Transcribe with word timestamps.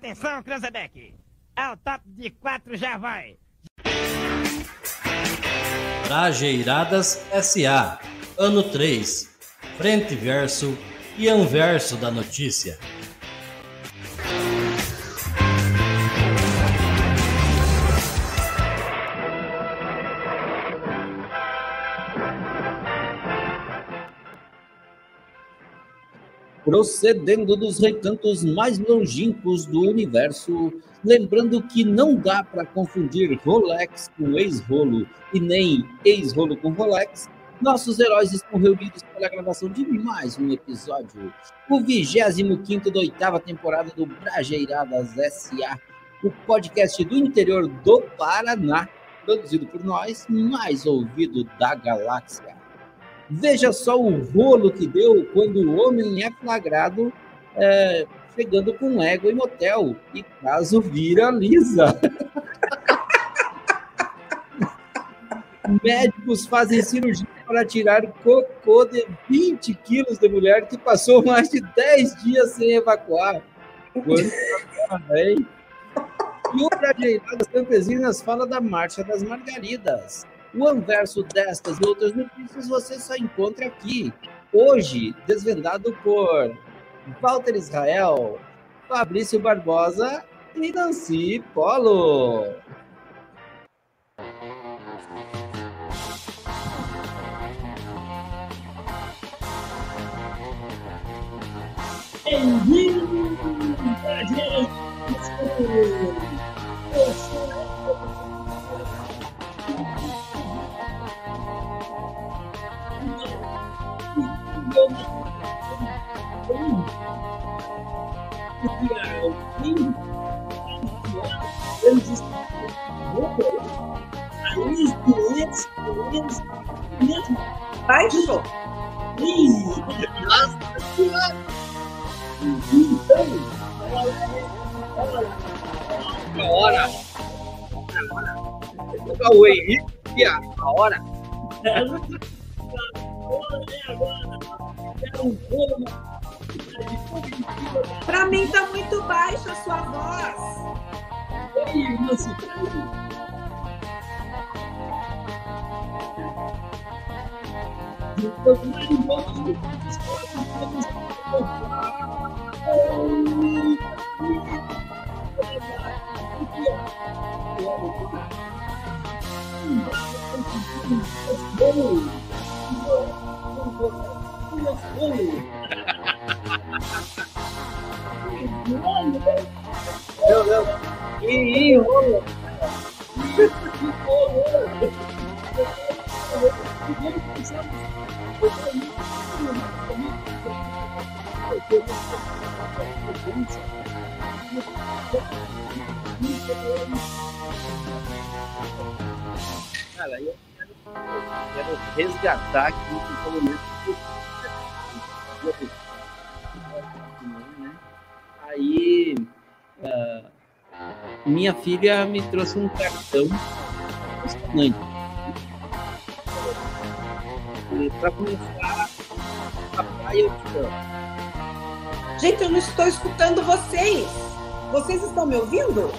Atenção, 0.00 0.42
Cranzebeck. 0.42 1.14
Ao 1.54 1.76
top 1.76 2.00
de 2.06 2.30
quatro 2.30 2.74
já 2.74 2.96
vai. 2.96 3.36
Trajeiradas 6.06 7.22
SA. 7.42 8.00
Ano 8.38 8.62
3. 8.62 9.28
Frente 9.76 10.14
verso 10.14 10.74
e 11.18 11.28
anverso 11.28 11.98
da 11.98 12.10
notícia. 12.10 12.78
Procedendo 26.70 27.56
dos 27.56 27.80
recantos 27.80 28.44
mais 28.44 28.78
longínquos 28.78 29.66
do 29.66 29.80
universo, 29.90 30.72
lembrando 31.04 31.60
que 31.64 31.82
não 31.82 32.14
dá 32.14 32.44
para 32.44 32.64
confundir 32.64 33.36
Rolex 33.44 34.08
com 34.16 34.38
ex-rolo 34.38 35.04
e 35.34 35.40
nem 35.40 35.84
ex-rolo 36.04 36.56
com 36.56 36.70
Rolex, 36.70 37.28
nossos 37.60 37.98
heróis 37.98 38.32
estão 38.32 38.60
reunidos 38.60 39.02
para 39.02 39.26
a 39.26 39.30
gravação 39.30 39.68
de 39.68 39.84
mais 39.84 40.38
um 40.38 40.48
episódio, 40.52 41.34
o 41.68 41.82
25 41.82 42.88
da 42.88 43.00
oitava 43.00 43.40
temporada 43.40 43.90
do 43.96 44.06
Brajeiradas 44.06 45.18
S.A., 45.18 45.76
o 46.22 46.30
podcast 46.46 47.04
do 47.04 47.16
interior 47.16 47.66
do 47.66 48.00
Paraná, 48.16 48.88
produzido 49.24 49.66
por 49.66 49.82
nós, 49.84 50.24
mais 50.28 50.86
ouvido 50.86 51.42
da 51.58 51.74
galáxia. 51.74 52.59
Veja 53.30 53.72
só 53.72 53.96
o 54.00 54.22
rolo 54.24 54.72
que 54.72 54.86
deu 54.86 55.24
quando 55.32 55.58
o 55.60 55.76
homem 55.76 56.24
é 56.24 56.30
flagrado 56.32 57.12
é, 57.54 58.04
chegando 58.34 58.74
com 58.74 59.00
ego 59.02 59.30
em 59.30 59.34
motel 59.34 59.94
e 60.12 60.22
caso 60.22 60.80
viraliza. 60.80 61.98
Médicos 65.84 66.46
fazem 66.46 66.82
cirurgia 66.82 67.28
para 67.46 67.64
tirar 67.64 68.04
cocô 68.24 68.84
de 68.84 69.06
20 69.28 69.74
quilos 69.74 70.18
de 70.18 70.28
mulher 70.28 70.66
que 70.66 70.76
passou 70.76 71.24
mais 71.24 71.48
de 71.48 71.60
10 71.60 72.24
dias 72.24 72.50
sem 72.50 72.72
evacuar. 72.72 73.40
E 76.52 76.62
o 76.62 76.68
Brajeiradas 76.68 77.46
Campesinas 77.52 78.20
fala 78.20 78.44
da 78.46 78.60
Marcha 78.60 79.04
das 79.04 79.22
Margaridas. 79.22 80.26
O 80.52 80.66
anverso 80.66 81.22
destas 81.22 81.78
e 81.78 81.86
outras 81.86 82.12
notícias 82.12 82.68
você 82.68 82.98
só 82.98 83.14
encontra 83.14 83.66
aqui. 83.66 84.12
Hoje, 84.52 85.14
desvendado 85.24 85.96
por 86.02 86.58
Walter 87.20 87.54
Israel, 87.54 88.40
Fabrício 88.88 89.38
Barbosa 89.38 90.24
e 90.56 90.72
Nancy 90.72 91.40
Polo. 91.54 92.46
Bem-vindo, 102.24 103.38
a 140.88 142.29
minha 211.40 211.54
filha 211.54 212.04
me 212.04 212.20
trouxe 212.20 212.58
um 212.58 212.68
cartão 212.68 213.24
impressionante. 214.18 214.78
Para 217.98 218.10
começar, 218.10 218.90
papai, 219.74 220.20
eu 220.20 220.28
te 220.28 220.58
amo. 220.58 222.20
Gente, 222.20 222.42
eu 222.42 222.50
não 222.50 222.58
estou 222.58 222.86
escutando 222.86 223.42
vocês. 223.42 224.06
Vocês 224.70 225.02
estão 225.02 225.24
me 225.24 225.36
ouvindo? 225.36 225.90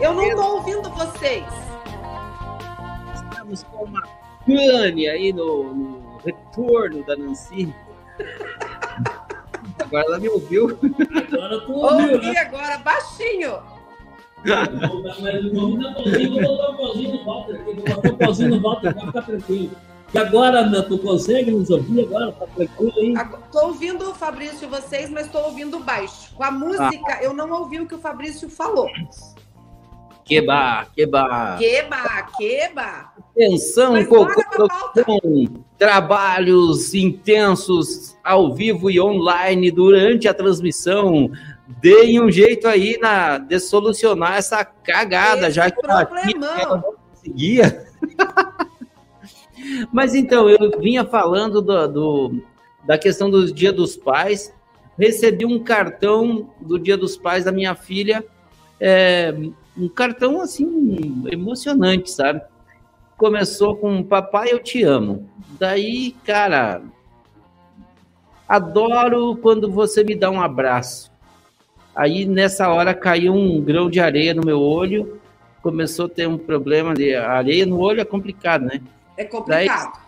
Eu 0.00 0.14
não 0.14 0.22
estou 0.22 0.54
ouvindo 0.58 0.88
vocês. 0.90 1.44
Estamos 3.32 3.64
com 3.64 3.84
uma 3.84 4.02
pane 4.46 5.08
aí 5.08 5.32
no, 5.32 5.74
no 5.74 6.18
retorno 6.18 7.02
da 7.02 7.16
Nancy. 7.16 7.74
Agora 9.88 10.04
ela 10.06 10.18
me 10.18 10.28
ouviu. 10.28 10.78
Agora 11.32 11.54
eu 11.54 11.66
tô 11.66 11.72
ouvindo, 11.72 12.12
Ouvi 12.14 12.32
né? 12.32 12.38
agora 12.38 12.78
baixinho. 12.78 13.54
O 14.38 15.94
pozinho, 15.94 16.34
vou 16.34 16.46
botar 16.46 16.70
o 16.70 16.76
pozinho 16.76 17.12
no 17.12 17.24
Walter 17.24 17.54
aqui, 17.56 17.74
vou 17.74 17.84
botar 17.84 18.08
o 18.10 18.16
pozinho 18.16 18.50
no 18.50 18.60
Walter, 18.60 18.94
vai 18.94 19.06
ficar 19.06 19.22
tranquilo. 19.22 19.70
E 20.14 20.18
agora, 20.18 20.60
Ana, 20.60 20.82
tu 20.82 20.98
consegue 20.98 21.50
nos 21.50 21.68
ouvir 21.68 22.04
agora? 22.04 22.32
Tá 22.32 22.46
tranquilo 22.46 22.92
aí? 22.96 23.12
Estou 23.12 23.66
ouvindo 23.66 24.10
o 24.10 24.14
Fabrício 24.14 24.64
e 24.64 24.68
vocês, 24.68 25.10
mas 25.10 25.26
estou 25.26 25.44
ouvindo 25.44 25.80
baixo. 25.80 26.34
Com 26.34 26.44
a 26.44 26.50
música, 26.50 27.18
eu 27.20 27.34
não 27.34 27.50
ouvi 27.50 27.80
o 27.80 27.86
que 27.86 27.94
o 27.94 27.98
Fabrício 27.98 28.48
falou. 28.48 28.88
Queba, 30.28 30.86
queba. 30.94 31.56
Queba, 31.58 32.22
queba. 32.36 33.12
Atenção, 33.30 34.04
coprodução. 34.04 35.64
Trabalhos 35.78 36.92
intensos 36.92 38.16
ao 38.22 38.52
vivo 38.54 38.90
e 38.90 39.00
online 39.00 39.70
durante 39.70 40.28
a 40.28 40.34
transmissão. 40.34 41.30
Deem 41.66 42.20
um 42.20 42.30
jeito 42.30 42.66
aí 42.68 42.98
na, 43.00 43.38
de 43.38 43.58
solucionar 43.58 44.36
essa 44.36 44.64
cagada, 44.64 45.46
Esse 45.46 45.56
já 45.56 45.70
que 45.70 45.80
a 45.86 46.04
problemão. 46.06 46.56
tia 46.56 46.66
não 46.68 46.82
conseguia. 47.12 47.86
Mas 49.92 50.14
então, 50.14 50.48
eu 50.48 50.78
vinha 50.80 51.04
falando 51.04 51.60
do, 51.60 51.88
do- 51.88 52.42
da 52.84 52.96
questão 52.96 53.30
do 53.30 53.52
Dia 53.52 53.72
dos 53.72 53.96
Pais. 53.96 54.52
Recebi 54.98 55.44
um 55.44 55.58
cartão 55.62 56.50
do 56.60 56.78
Dia 56.78 56.96
dos 56.96 57.16
Pais 57.16 57.44
da 57.44 57.52
minha 57.52 57.74
filha, 57.74 58.24
é, 58.80 59.34
um 59.78 59.88
cartão 59.88 60.40
assim 60.40 61.24
emocionante, 61.30 62.10
sabe? 62.10 62.42
Começou 63.16 63.76
com 63.76 64.02
Papai, 64.02 64.48
eu 64.50 64.58
te 64.58 64.82
amo. 64.82 65.28
Daí, 65.58 66.12
cara, 66.24 66.82
adoro 68.48 69.36
quando 69.36 69.70
você 69.70 70.02
me 70.02 70.14
dá 70.14 70.30
um 70.30 70.40
abraço. 70.40 71.10
Aí 71.94 72.24
nessa 72.24 72.68
hora 72.68 72.94
caiu 72.94 73.34
um 73.34 73.60
grão 73.60 73.88
de 73.88 74.00
areia 74.00 74.34
no 74.34 74.44
meu 74.44 74.60
olho, 74.60 75.20
começou 75.62 76.06
a 76.06 76.08
ter 76.08 76.28
um 76.28 76.38
problema 76.38 76.94
de 76.94 77.14
areia 77.14 77.66
no 77.66 77.78
olho, 77.78 78.00
é 78.00 78.04
complicado, 78.04 78.66
né? 78.66 78.80
É 79.16 79.24
complicado. 79.24 79.98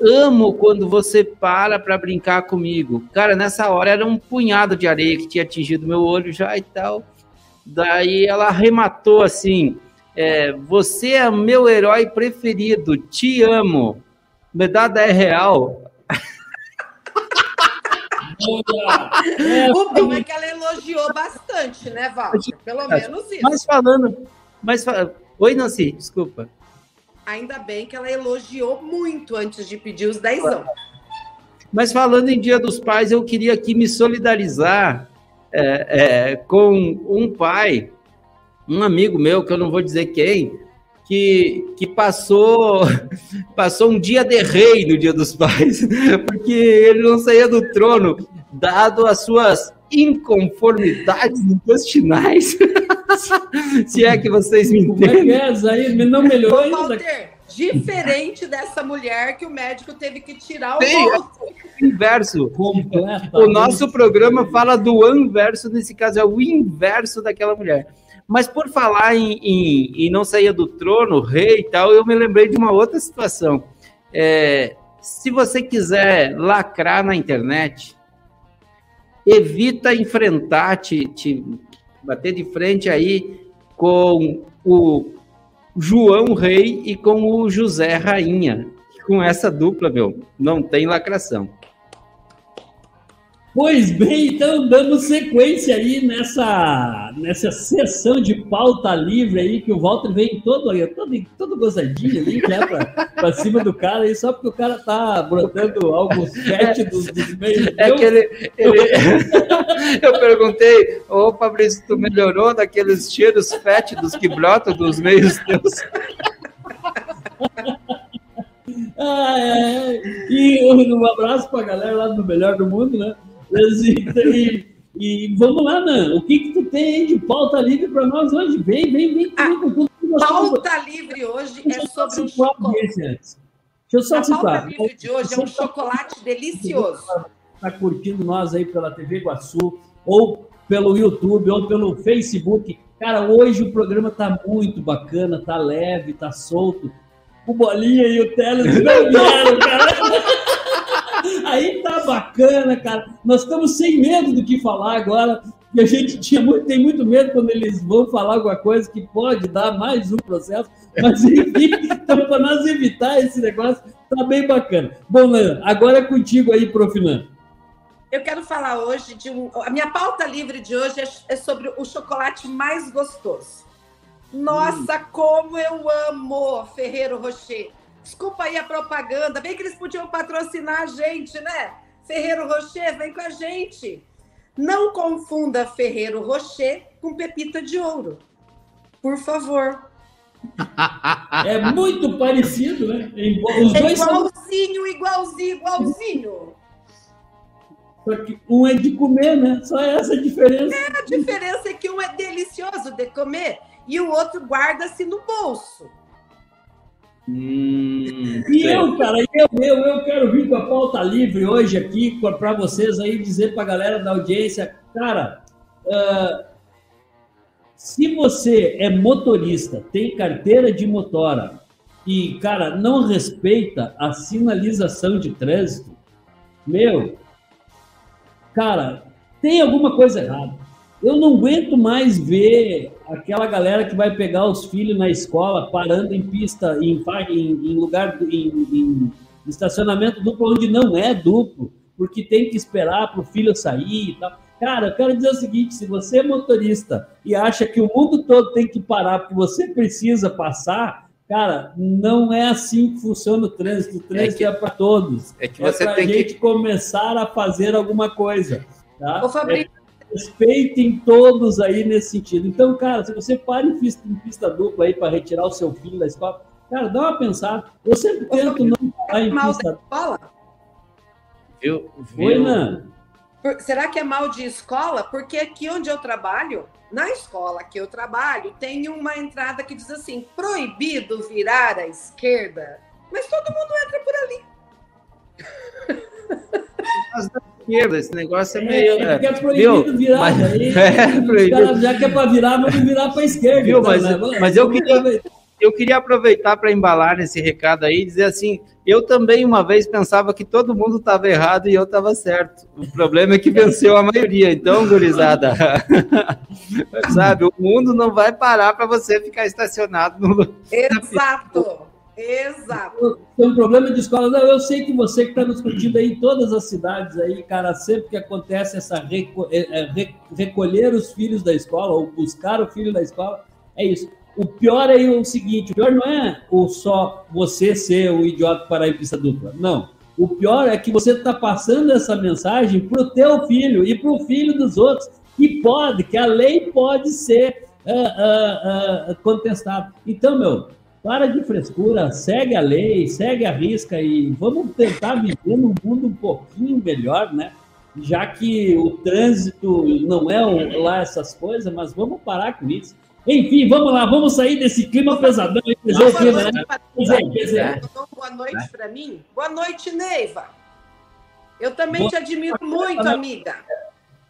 Amo 0.00 0.52
quando 0.54 0.88
você 0.88 1.24
para 1.24 1.78
para 1.78 1.96
brincar 1.96 2.42
comigo. 2.42 3.04
Cara, 3.12 3.34
nessa 3.34 3.70
hora 3.70 3.90
era 3.90 4.06
um 4.06 4.18
punhado 4.18 4.76
de 4.76 4.86
areia 4.86 5.16
que 5.16 5.28
tinha 5.28 5.44
atingido 5.44 5.86
meu 5.86 6.02
olho 6.02 6.32
já 6.32 6.56
e 6.56 6.62
tal. 6.62 7.02
Daí 7.66 8.26
ela 8.26 8.46
arrematou 8.46 9.24
assim: 9.24 9.76
é, 10.14 10.52
Você 10.52 11.14
é 11.14 11.28
meu 11.28 11.68
herói 11.68 12.08
preferido, 12.08 12.96
te 12.96 13.42
amo. 13.42 14.00
Medada 14.54 15.02
é 15.02 15.10
real. 15.10 15.90
o 19.74 19.92
bom 19.92 20.12
é 20.12 20.22
que 20.22 20.30
ela 20.30 20.46
elogiou 20.46 21.12
bastante, 21.12 21.90
né, 21.90 22.12
Walter? 22.14 22.56
Pelo 22.64 22.86
menos 22.86 23.32
isso. 23.32 23.42
Mas 23.42 23.64
falando. 23.64 24.28
Mas, 24.62 24.86
Oi, 25.38 25.54
Nancy, 25.54 25.92
desculpa. 25.92 26.48
Ainda 27.26 27.58
bem 27.58 27.86
que 27.86 27.96
ela 27.96 28.10
elogiou 28.10 28.80
muito 28.80 29.36
antes 29.36 29.68
de 29.68 29.76
pedir 29.76 30.06
os 30.06 30.18
dezão. 30.18 30.64
Mas 31.72 31.92
falando 31.92 32.28
em 32.28 32.40
Dia 32.40 32.58
dos 32.58 32.78
Pais, 32.78 33.10
eu 33.10 33.24
queria 33.24 33.52
aqui 33.52 33.74
me 33.74 33.88
solidarizar 33.88 35.10
é, 35.58 35.86
é, 35.88 36.36
com 36.36 37.00
um 37.08 37.32
pai, 37.32 37.90
um 38.68 38.82
amigo 38.82 39.18
meu, 39.18 39.42
que 39.42 39.52
eu 39.52 39.56
não 39.56 39.70
vou 39.70 39.80
dizer 39.80 40.06
quem, 40.06 40.52
que, 41.06 41.64
que 41.78 41.86
passou, 41.86 42.82
passou 43.56 43.90
um 43.90 43.98
dia 43.98 44.22
de 44.22 44.42
rei 44.42 44.84
no 44.86 44.98
Dia 44.98 45.14
dos 45.14 45.34
Pais, 45.34 45.80
porque 46.28 46.52
ele 46.52 47.02
não 47.02 47.18
saía 47.18 47.48
do 47.48 47.62
trono, 47.72 48.18
dado 48.52 49.06
as 49.06 49.24
suas 49.24 49.72
inconformidades 49.90 51.40
intestinais. 51.40 52.58
Se 53.86 54.04
é 54.04 54.18
que 54.18 54.28
vocês 54.28 54.70
me 54.70 54.80
entendem. 54.80 55.30
É 55.30 55.52
que 55.54 55.66
é, 55.66 55.70
aí 55.70 55.94
não 55.94 56.22
melhorou 56.22 56.58
ainda. 56.58 56.98
Diferente 57.56 58.46
dessa 58.46 58.82
mulher 58.82 59.38
que 59.38 59.46
o 59.46 59.50
médico 59.50 59.94
teve 59.94 60.20
que 60.20 60.34
tirar 60.34 60.76
o 60.76 60.82
Sim, 60.82 61.06
inverso. 61.82 62.52
O 63.32 63.46
nosso 63.46 63.90
programa 63.90 64.46
fala 64.46 64.76
do 64.76 65.02
anverso, 65.02 65.70
nesse 65.70 65.94
caso 65.94 66.18
é 66.18 66.24
o 66.24 66.40
inverso 66.40 67.22
daquela 67.22 67.56
mulher. 67.56 67.88
Mas 68.28 68.46
por 68.46 68.68
falar 68.68 69.16
em, 69.16 69.38
em, 69.38 70.06
em 70.06 70.10
não 70.10 70.24
sair 70.24 70.52
do 70.52 70.66
trono, 70.66 71.20
rei 71.20 71.60
e 71.60 71.64
tal, 71.64 71.92
eu 71.92 72.04
me 72.04 72.14
lembrei 72.14 72.46
de 72.46 72.56
uma 72.56 72.72
outra 72.72 73.00
situação. 73.00 73.64
É, 74.12 74.76
se 75.00 75.30
você 75.30 75.62
quiser 75.62 76.36
lacrar 76.36 77.04
na 77.04 77.14
internet, 77.14 77.96
evita 79.24 79.94
enfrentar, 79.94 80.76
te, 80.76 81.06
te 81.08 81.44
bater 82.02 82.32
de 82.32 82.44
frente 82.44 82.90
aí 82.90 83.40
com 83.76 84.44
o 84.64 85.15
João 85.78 86.34
Rei 86.34 86.82
e 86.84 86.96
com 86.96 87.32
o 87.32 87.50
José 87.50 87.96
Rainha. 87.96 88.66
Com 89.06 89.22
essa 89.22 89.50
dupla, 89.50 89.90
meu, 89.90 90.18
não 90.38 90.62
tem 90.62 90.86
lacração. 90.86 91.48
Pois 93.56 93.90
bem, 93.90 94.34
então 94.34 94.68
dando 94.68 94.98
sequência 94.98 95.76
aí 95.76 96.06
nessa, 96.06 97.10
nessa 97.16 97.50
sessão 97.50 98.20
de 98.20 98.34
pauta 98.50 98.94
livre 98.94 99.40
aí, 99.40 99.62
que 99.62 99.72
o 99.72 99.80
Walter 99.80 100.12
vem 100.12 100.42
todo, 100.44 100.70
todo, 100.94 101.26
todo 101.38 101.56
gozadinho 101.56 102.20
ali, 102.20 102.42
né, 102.46 102.66
pra, 102.66 102.84
pra 102.84 103.32
cima 103.32 103.64
do 103.64 103.72
cara 103.72 104.04
aí, 104.04 104.14
só 104.14 104.30
porque 104.30 104.48
o 104.48 104.52
cara 104.52 104.78
tá 104.80 105.22
brotando 105.22 105.94
alguns 105.94 106.36
fétidos 106.36 107.06
dos 107.06 107.34
meios. 107.38 107.68
É 107.78 107.90
que 107.92 108.04
ele, 108.04 108.50
ele... 108.58 108.78
Eu 110.04 110.20
perguntei, 110.20 111.00
ô 111.08 111.32
Fabrício, 111.32 111.82
tu 111.88 111.96
melhorou 111.96 112.54
daqueles 112.54 113.10
cheiros 113.10 113.54
fétidos 113.54 114.14
que 114.16 114.28
brotam 114.28 114.76
dos 114.76 115.00
meios 115.00 115.38
teus? 115.38 115.72
Ah, 118.98 119.38
é. 119.38 120.00
E 120.30 120.92
um 120.92 121.06
abraço 121.06 121.50
pra 121.50 121.62
galera 121.62 121.94
lá 121.94 122.08
do 122.08 122.24
Melhor 122.24 122.56
do 122.56 122.66
Mundo, 122.66 122.98
né? 122.98 123.14
E, 123.56 124.66
e, 124.98 125.34
vamos 125.36 125.64
lá, 125.64 125.80
Nan. 125.80 126.14
O 126.16 126.22
que, 126.22 126.38
que 126.38 126.52
tu 126.52 126.64
tem 126.66 127.00
aí 127.00 127.06
de 127.06 127.18
pauta 127.18 127.60
livre 127.60 127.88
para 127.88 128.06
nós 128.06 128.32
hoje? 128.32 128.58
Vem, 128.58 128.92
vem, 128.92 129.14
vem. 129.14 129.32
A 129.36 129.48
tudo, 129.48 129.90
pauta 130.18 130.78
livre 130.78 131.24
hoje 131.24 131.62
é 131.66 131.86
sobre 131.86 132.22
o 132.22 132.28
chocolate. 132.28 132.94
Deixa 132.96 133.36
eu 133.92 134.02
só 134.02 134.18
a 134.18 134.22
pauta 134.22 134.66
livre 134.66 134.96
de 134.96 135.10
hoje 135.10 135.34
é 135.34 135.42
um 135.42 135.46
chocolate 135.46 136.24
delicioso. 136.24 137.04
Está 137.54 137.70
curtindo 137.70 138.24
nós 138.24 138.54
aí 138.54 138.64
pela 138.64 138.90
TV 138.90 139.18
Iguaçu, 139.18 139.78
ou 140.04 140.48
pelo 140.68 140.96
YouTube, 140.96 141.50
ou 141.50 141.66
pelo 141.68 141.96
Facebook. 141.96 142.78
Cara, 142.98 143.28
hoje 143.28 143.62
o 143.62 143.72
programa 143.72 144.10
tá 144.10 144.40
muito 144.46 144.80
bacana, 144.80 145.42
tá 145.44 145.56
leve, 145.56 146.14
tá 146.14 146.32
solto. 146.32 146.90
O 147.46 147.54
Bolinha 147.54 148.06
e 148.06 148.20
o 148.20 148.34
Teles 148.34 148.82
não 148.82 149.10
vieram, 149.10 149.58
cara. 149.58 149.86
Bacana, 152.06 152.76
cara. 152.76 153.06
Nós 153.24 153.42
estamos 153.42 153.76
sem 153.76 154.00
medo 154.00 154.32
do 154.32 154.44
que 154.44 154.60
falar 154.60 154.96
agora. 154.96 155.42
E 155.74 155.80
a 155.80 155.84
gente 155.84 156.18
tinha 156.20 156.40
muito, 156.40 156.64
tem 156.64 156.78
muito 156.78 157.04
medo 157.04 157.32
quando 157.32 157.50
eles 157.50 157.82
vão 157.82 158.10
falar 158.10 158.36
alguma 158.36 158.56
coisa 158.56 158.90
que 158.90 159.06
pode 159.08 159.46
dar 159.48 159.76
mais 159.76 160.10
um 160.10 160.16
processo. 160.16 160.70
Mas 161.00 161.22
enfim, 161.24 161.70
então, 161.82 162.26
para 162.26 162.38
nós 162.38 162.64
evitar 162.64 163.18
esse 163.18 163.40
negócio, 163.40 163.82
tá 164.08 164.24
bem 164.24 164.46
bacana. 164.46 164.92
Bom, 165.08 165.26
Leandro, 165.26 165.62
agora 165.64 165.98
é 165.98 166.02
contigo 166.02 166.52
aí, 166.52 166.66
Profinan. 166.66 167.26
Eu 168.10 168.22
quero 168.22 168.42
falar 168.42 168.78
hoje 168.78 169.14
de 169.14 169.28
um. 169.28 169.50
A 169.62 169.68
minha 169.68 169.90
pauta 169.90 170.26
livre 170.26 170.60
de 170.60 170.74
hoje 170.74 171.00
é, 171.00 171.08
é 171.28 171.36
sobre 171.36 171.70
o 171.76 171.84
chocolate 171.84 172.48
mais 172.48 172.90
gostoso. 172.90 173.66
Nossa, 174.32 174.96
hum. 174.96 175.04
como 175.12 175.58
eu 175.58 175.86
amo 176.08 176.64
Ferreiro 176.74 177.18
Rocher. 177.20 177.70
Desculpa 178.02 178.44
aí 178.44 178.56
a 178.56 178.64
propaganda. 178.64 179.40
Bem 179.40 179.56
que 179.56 179.62
eles 179.62 179.74
podiam 179.74 180.06
patrocinar 180.06 180.82
a 180.82 180.86
gente, 180.86 181.38
né? 181.40 181.74
Ferreiro 182.06 182.48
Rocher, 182.48 182.96
vem 182.96 183.12
com 183.12 183.20
a 183.20 183.30
gente. 183.30 184.02
Não 184.56 184.92
confunda 184.92 185.66
Ferreiro 185.66 186.22
Rocher 186.22 186.86
com 187.00 187.14
Pepita 187.14 187.60
de 187.60 187.78
Ouro. 187.78 188.18
Por 189.02 189.16
favor. 189.18 189.90
É 191.44 191.60
muito 191.72 192.18
parecido, 192.18 192.86
né? 192.88 193.10
Os 193.62 193.74
é 193.74 193.80
dois 193.80 194.00
igualzinho, 194.00 194.74
são... 194.74 194.86
igualzinho, 194.86 195.56
igualzinho. 195.56 196.54
Só 198.04 198.16
que 198.24 198.40
um 198.48 198.66
é 198.66 198.74
de 198.74 198.92
comer, 198.92 199.36
né? 199.36 199.60
Só 199.64 199.78
essa 199.80 200.14
a 200.14 200.22
diferença. 200.22 200.74
É, 200.74 200.98
a 200.98 201.04
diferença 201.04 201.68
é 201.68 201.74
que 201.74 201.90
um 201.90 202.00
é 202.00 202.14
delicioso 202.14 202.92
de 202.92 203.06
comer 203.06 203.58
e 203.88 204.00
o 204.00 204.10
outro 204.10 204.40
guarda-se 204.40 205.04
no 205.04 205.20
bolso. 205.22 205.90
Hum, 207.28 208.44
e 208.48 208.62
eu, 208.62 208.96
cara, 208.96 209.18
eu, 209.18 209.48
eu, 209.60 209.76
eu 209.78 210.04
quero 210.04 210.30
vir 210.30 210.48
com 210.48 210.54
a 210.54 210.66
pauta 210.66 211.02
livre 211.02 211.44
hoje 211.44 211.76
aqui 211.76 212.20
para 212.20 212.52
vocês 212.52 213.00
aí 213.00 213.18
dizer 213.18 213.52
para 213.52 213.64
a 213.64 213.66
galera 213.66 213.98
da 213.98 214.12
audiência, 214.12 214.76
cara, 214.94 215.42
uh, 215.86 216.44
se 217.74 218.14
você 218.14 218.76
é 218.78 218.88
motorista, 218.90 219.82
tem 219.92 220.16
carteira 220.16 220.72
de 220.72 220.86
motora 220.86 221.60
e, 222.06 222.38
cara, 222.40 222.76
não 222.76 223.06
respeita 223.06 223.94
a 223.98 224.12
sinalização 224.12 225.18
de 225.18 225.32
trânsito, 225.32 225.96
meu, 226.64 227.18
cara, 228.54 229.02
tem 229.42 229.60
alguma 229.60 229.96
coisa 229.96 230.22
errada. 230.22 230.65
Eu 231.02 231.16
não 231.16 231.36
aguento 231.36 231.76
mais 231.76 232.18
ver 232.18 232.92
aquela 233.08 233.46
galera 233.46 233.84
que 233.84 233.94
vai 233.94 234.14
pegar 234.16 234.46
os 234.46 234.64
filhos 234.64 234.98
na 234.98 235.08
escola 235.08 235.70
parando 235.70 236.14
em 236.14 236.22
pista, 236.22 236.78
em, 236.80 237.04
em, 237.28 237.50
em 237.52 237.74
lugar, 237.74 238.18
em, 238.22 238.48
em, 238.72 239.12
estacionamento 239.46 240.22
duplo 240.22 240.52
onde 240.52 240.68
não 240.68 240.96
é 240.96 241.14
duplo, 241.14 241.72
porque 241.96 242.22
tem 242.22 242.50
que 242.50 242.56
esperar 242.56 243.12
para 243.12 243.20
o 243.20 243.24
filho 243.24 243.54
sair 243.54 244.10
e 244.10 244.16
tal. 244.18 244.40
Cara, 244.58 244.88
eu 244.88 244.94
quero 244.94 245.14
dizer 245.14 245.30
o 245.30 245.34
seguinte: 245.34 245.74
se 245.74 245.86
você 245.86 246.20
é 246.20 246.22
motorista 246.22 247.08
e 247.24 247.34
acha 247.34 247.66
que 247.66 247.80
o 247.80 247.90
mundo 247.94 248.22
todo 248.24 248.52
tem 248.52 248.66
que 248.66 248.80
parar 248.80 249.20
porque 249.20 249.34
você 249.34 249.68
precisa 249.68 250.30
passar, 250.30 251.08
cara, 251.28 251.72
não 251.76 252.32
é 252.32 252.48
assim 252.48 252.94
que 252.94 253.02
funciona 253.02 253.46
o 253.46 253.50
trânsito. 253.50 253.98
O 253.98 254.00
trânsito 254.00 254.42
é, 254.42 254.46
é 254.46 254.52
para 254.52 254.70
todos. 254.70 255.34
É 255.38 255.46
que 255.46 255.60
você 255.60 255.84
é 255.84 255.94
tem 255.94 256.08
gente 256.08 256.34
que 256.34 256.40
começar 256.40 257.16
a 257.18 257.26
fazer 257.26 257.74
alguma 257.74 258.08
coisa. 258.08 258.64
Tá? 258.98 259.22
Ô, 259.22 259.28
Fabrício, 259.28 259.70
respeitem 260.12 260.98
todos 261.00 261.60
aí 261.60 261.84
nesse 261.84 262.10
sentido. 262.10 262.46
Então, 262.46 262.76
cara, 262.76 263.04
se 263.04 263.14
você 263.14 263.36
para 263.36 263.66
em 263.66 263.78
pista, 263.78 264.06
em 264.06 264.14
pista 264.16 264.50
dupla 264.50 264.86
aí 264.86 264.94
para 264.94 265.10
retirar 265.10 265.44
o 265.44 265.50
seu 265.50 265.72
filho 265.74 265.98
da 265.98 266.06
escola, 266.06 266.44
cara, 266.70 266.88
dá 266.88 267.00
uma 267.00 267.18
pensada. 267.18 267.70
Eu 267.84 267.96
sempre 267.96 268.26
tento 268.26 268.64
não 268.64 268.90
parar 268.90 269.20
em 269.20 269.30
mal 269.30 269.48
pista. 269.48 269.78
Escola? 269.82 270.20
Viu? 271.60 271.90
Viu? 271.98 272.26
Oi, 272.26 272.38
Nan. 272.38 272.86
Será 273.60 273.88
que 273.88 273.98
é 273.98 274.04
mal 274.04 274.28
de 274.28 274.44
escola? 274.44 275.04
Porque 275.04 275.36
aqui 275.36 275.68
onde 275.70 275.88
eu 275.88 275.98
trabalho, 275.98 276.68
na 276.90 277.08
escola 277.10 277.62
que 277.62 277.78
eu 277.78 277.86
trabalho, 277.86 278.54
tem 278.58 278.88
uma 278.88 279.16
entrada 279.16 279.62
que 279.62 279.74
diz 279.74 279.90
assim: 279.90 280.26
proibido 280.34 281.28
virar 281.28 281.78
à 281.78 281.86
esquerda. 281.86 282.80
Mas 283.12 283.26
todo 283.26 283.54
mundo 283.54 283.72
entra 283.86 284.00
por 284.00 284.14
ali. 284.14 284.44
Esquerda. 287.20 287.98
Esse 287.98 288.14
negócio 288.14 288.58
é 288.58 288.62
É, 288.62 288.64
meio. 288.68 288.92
é 288.92 289.14
é 289.14 289.18
Viu? 289.18 289.82
proibido 289.82 289.98
virar. 289.98 290.18
Mas- 290.18 290.42
aí, 290.52 290.68
é, 290.76 291.18
os 291.20 291.26
proibido. 291.26 291.56
caras 291.62 291.80
já 291.80 291.94
que 291.94 292.04
é 292.04 292.08
para 292.08 292.30
virar, 292.30 292.56
vamos 292.58 292.74
virar 292.80 293.08
para 293.10 293.22
a 293.22 293.24
esquerda. 293.24 293.62
Viu, 293.62 293.78
então, 293.78 293.90
mas- 293.90 294.02
né? 294.02 294.38
Mas 294.40 294.56
eu 294.56 294.70
queria- 294.70 294.94
aproveitar. 294.98 295.36
Eu 295.58 295.72
queria 295.72 295.96
aproveitar 295.96 296.56
para 296.58 296.70
embalar 296.70 297.16
nesse 297.16 297.40
recado 297.40 297.84
aí 297.86 298.02
e 298.02 298.04
dizer 298.04 298.24
assim: 298.24 298.60
eu 298.86 299.00
também 299.06 299.42
uma 299.42 299.62
vez 299.62 299.86
pensava 299.86 300.34
que 300.34 300.44
todo 300.44 300.74
mundo 300.74 300.98
estava 300.98 301.26
errado 301.30 301.66
e 301.66 301.72
eu 301.74 301.84
estava 301.84 302.14
certo. 302.14 302.66
O 302.76 302.86
problema 302.92 303.36
é 303.36 303.38
que 303.38 303.50
venceu 303.50 303.96
a 303.96 304.02
maioria. 304.02 304.52
Então, 304.52 304.86
gurizada, 304.86 305.54
sabe, 307.12 307.46
o 307.46 307.52
mundo 307.58 307.94
não 307.94 308.12
vai 308.12 308.32
parar 308.32 308.74
para 308.74 308.84
você 308.84 309.18
ficar 309.18 309.46
estacionado 309.46 310.20
no. 310.20 310.54
Exato. 310.70 311.85
Exato. 312.16 313.18
Tem 313.36 313.46
um 313.46 313.54
problema 313.54 313.90
de 313.90 314.00
escola. 314.00 314.30
Não, 314.30 314.40
eu 314.40 314.58
sei 314.58 314.84
que 314.84 314.92
você 314.92 315.24
que 315.24 315.30
está 315.30 315.44
nos 315.44 315.60
curtindo 315.60 315.98
aí 315.98 316.12
em 316.12 316.20
todas 316.20 316.52
as 316.52 316.64
cidades 316.64 317.18
aí, 317.18 317.42
cara, 317.42 317.74
sempre 317.74 318.08
que 318.08 318.16
acontece 318.16 318.76
essa 318.76 318.96
reco- 318.98 319.48
é, 319.50 319.80
é, 319.80 319.92
re- 319.92 320.14
recolher 320.36 320.94
os 320.94 321.12
filhos 321.12 321.42
da 321.42 321.52
escola 321.52 321.92
ou 321.92 322.10
buscar 322.12 322.60
o 322.62 322.68
filho 322.68 322.92
da 322.92 323.02
escola, 323.02 323.44
é 323.76 323.84
isso. 323.84 324.10
O 324.36 324.46
pior 324.46 324.88
é 324.90 324.96
o 324.96 325.24
seguinte, 325.24 325.72
o 325.72 325.74
pior 325.74 325.92
não 325.92 326.02
é 326.02 326.42
o 326.50 326.68
só 326.68 327.26
você 327.30 327.74
ser 327.74 328.10
o 328.12 328.24
idiota 328.24 328.66
para 328.66 328.86
a 328.88 328.92
pista 328.94 329.16
dupla. 329.16 329.52
Não. 329.58 329.90
O 330.16 330.28
pior 330.28 330.66
é 330.68 330.76
que 330.78 330.90
você 330.90 331.12
está 331.12 331.34
passando 331.34 331.92
essa 331.92 332.16
mensagem 332.16 332.80
para 332.80 333.02
o 333.02 333.10
teu 333.10 333.46
filho 333.46 333.84
e 333.84 333.94
para 333.94 334.10
o 334.10 334.20
filho 334.20 334.56
dos 334.56 334.78
outros, 334.78 335.10
que 335.36 335.60
pode, 335.60 336.04
que 336.04 336.16
a 336.16 336.24
lei 336.24 336.70
pode 336.72 337.10
ser 337.10 337.64
ah, 337.86 337.92
ah, 337.92 339.06
ah, 339.10 339.14
contestada. 339.22 339.92
Então, 340.06 340.38
meu, 340.38 340.68
para 341.06 341.28
de 341.28 341.40
frescura, 341.44 342.10
segue 342.10 342.56
a 342.56 342.60
lei, 342.60 343.06
segue 343.06 343.46
a 343.46 343.52
risca 343.52 344.02
e 344.02 344.28
vamos 344.32 344.74
tentar 344.74 345.14
viver 345.14 345.56
num 345.56 345.72
mundo 345.84 346.08
um 346.08 346.12
pouquinho 346.12 346.82
melhor, 346.84 347.32
né? 347.32 347.52
Já 348.02 348.26
que 348.26 348.76
o 348.76 348.90
trânsito 348.98 349.84
não 350.00 350.28
é 350.28 350.76
lá 350.76 350.98
essas 351.02 351.32
coisas, 351.32 351.72
mas 351.72 351.92
vamos 351.94 352.20
parar 352.22 352.58
com 352.58 352.68
isso. 352.68 352.96
Enfim, 353.24 353.68
vamos 353.68 353.92
lá, 353.92 354.04
vamos 354.04 354.32
sair 354.34 354.58
desse 354.58 354.88
clima 354.88 355.16
pesadão. 355.20 355.62
dizer 355.84 356.02
o 356.02 356.10
Boa 356.10 356.18
clima, 356.20 356.42
né? 356.42 356.50
noite, 356.52 356.66
Patrícia. 356.66 357.80
Boa 358.12 358.30
noite 358.30 358.68
para 358.72 358.88
mim. 358.88 359.20
Boa 359.32 359.48
noite, 359.48 359.92
Neiva. 359.92 360.44
Eu 361.60 361.70
também 361.76 362.00
Boa- 362.00 362.10
te 362.10 362.16
admiro 362.16 362.58
muito, 362.60 363.06
amiga. 363.06 363.54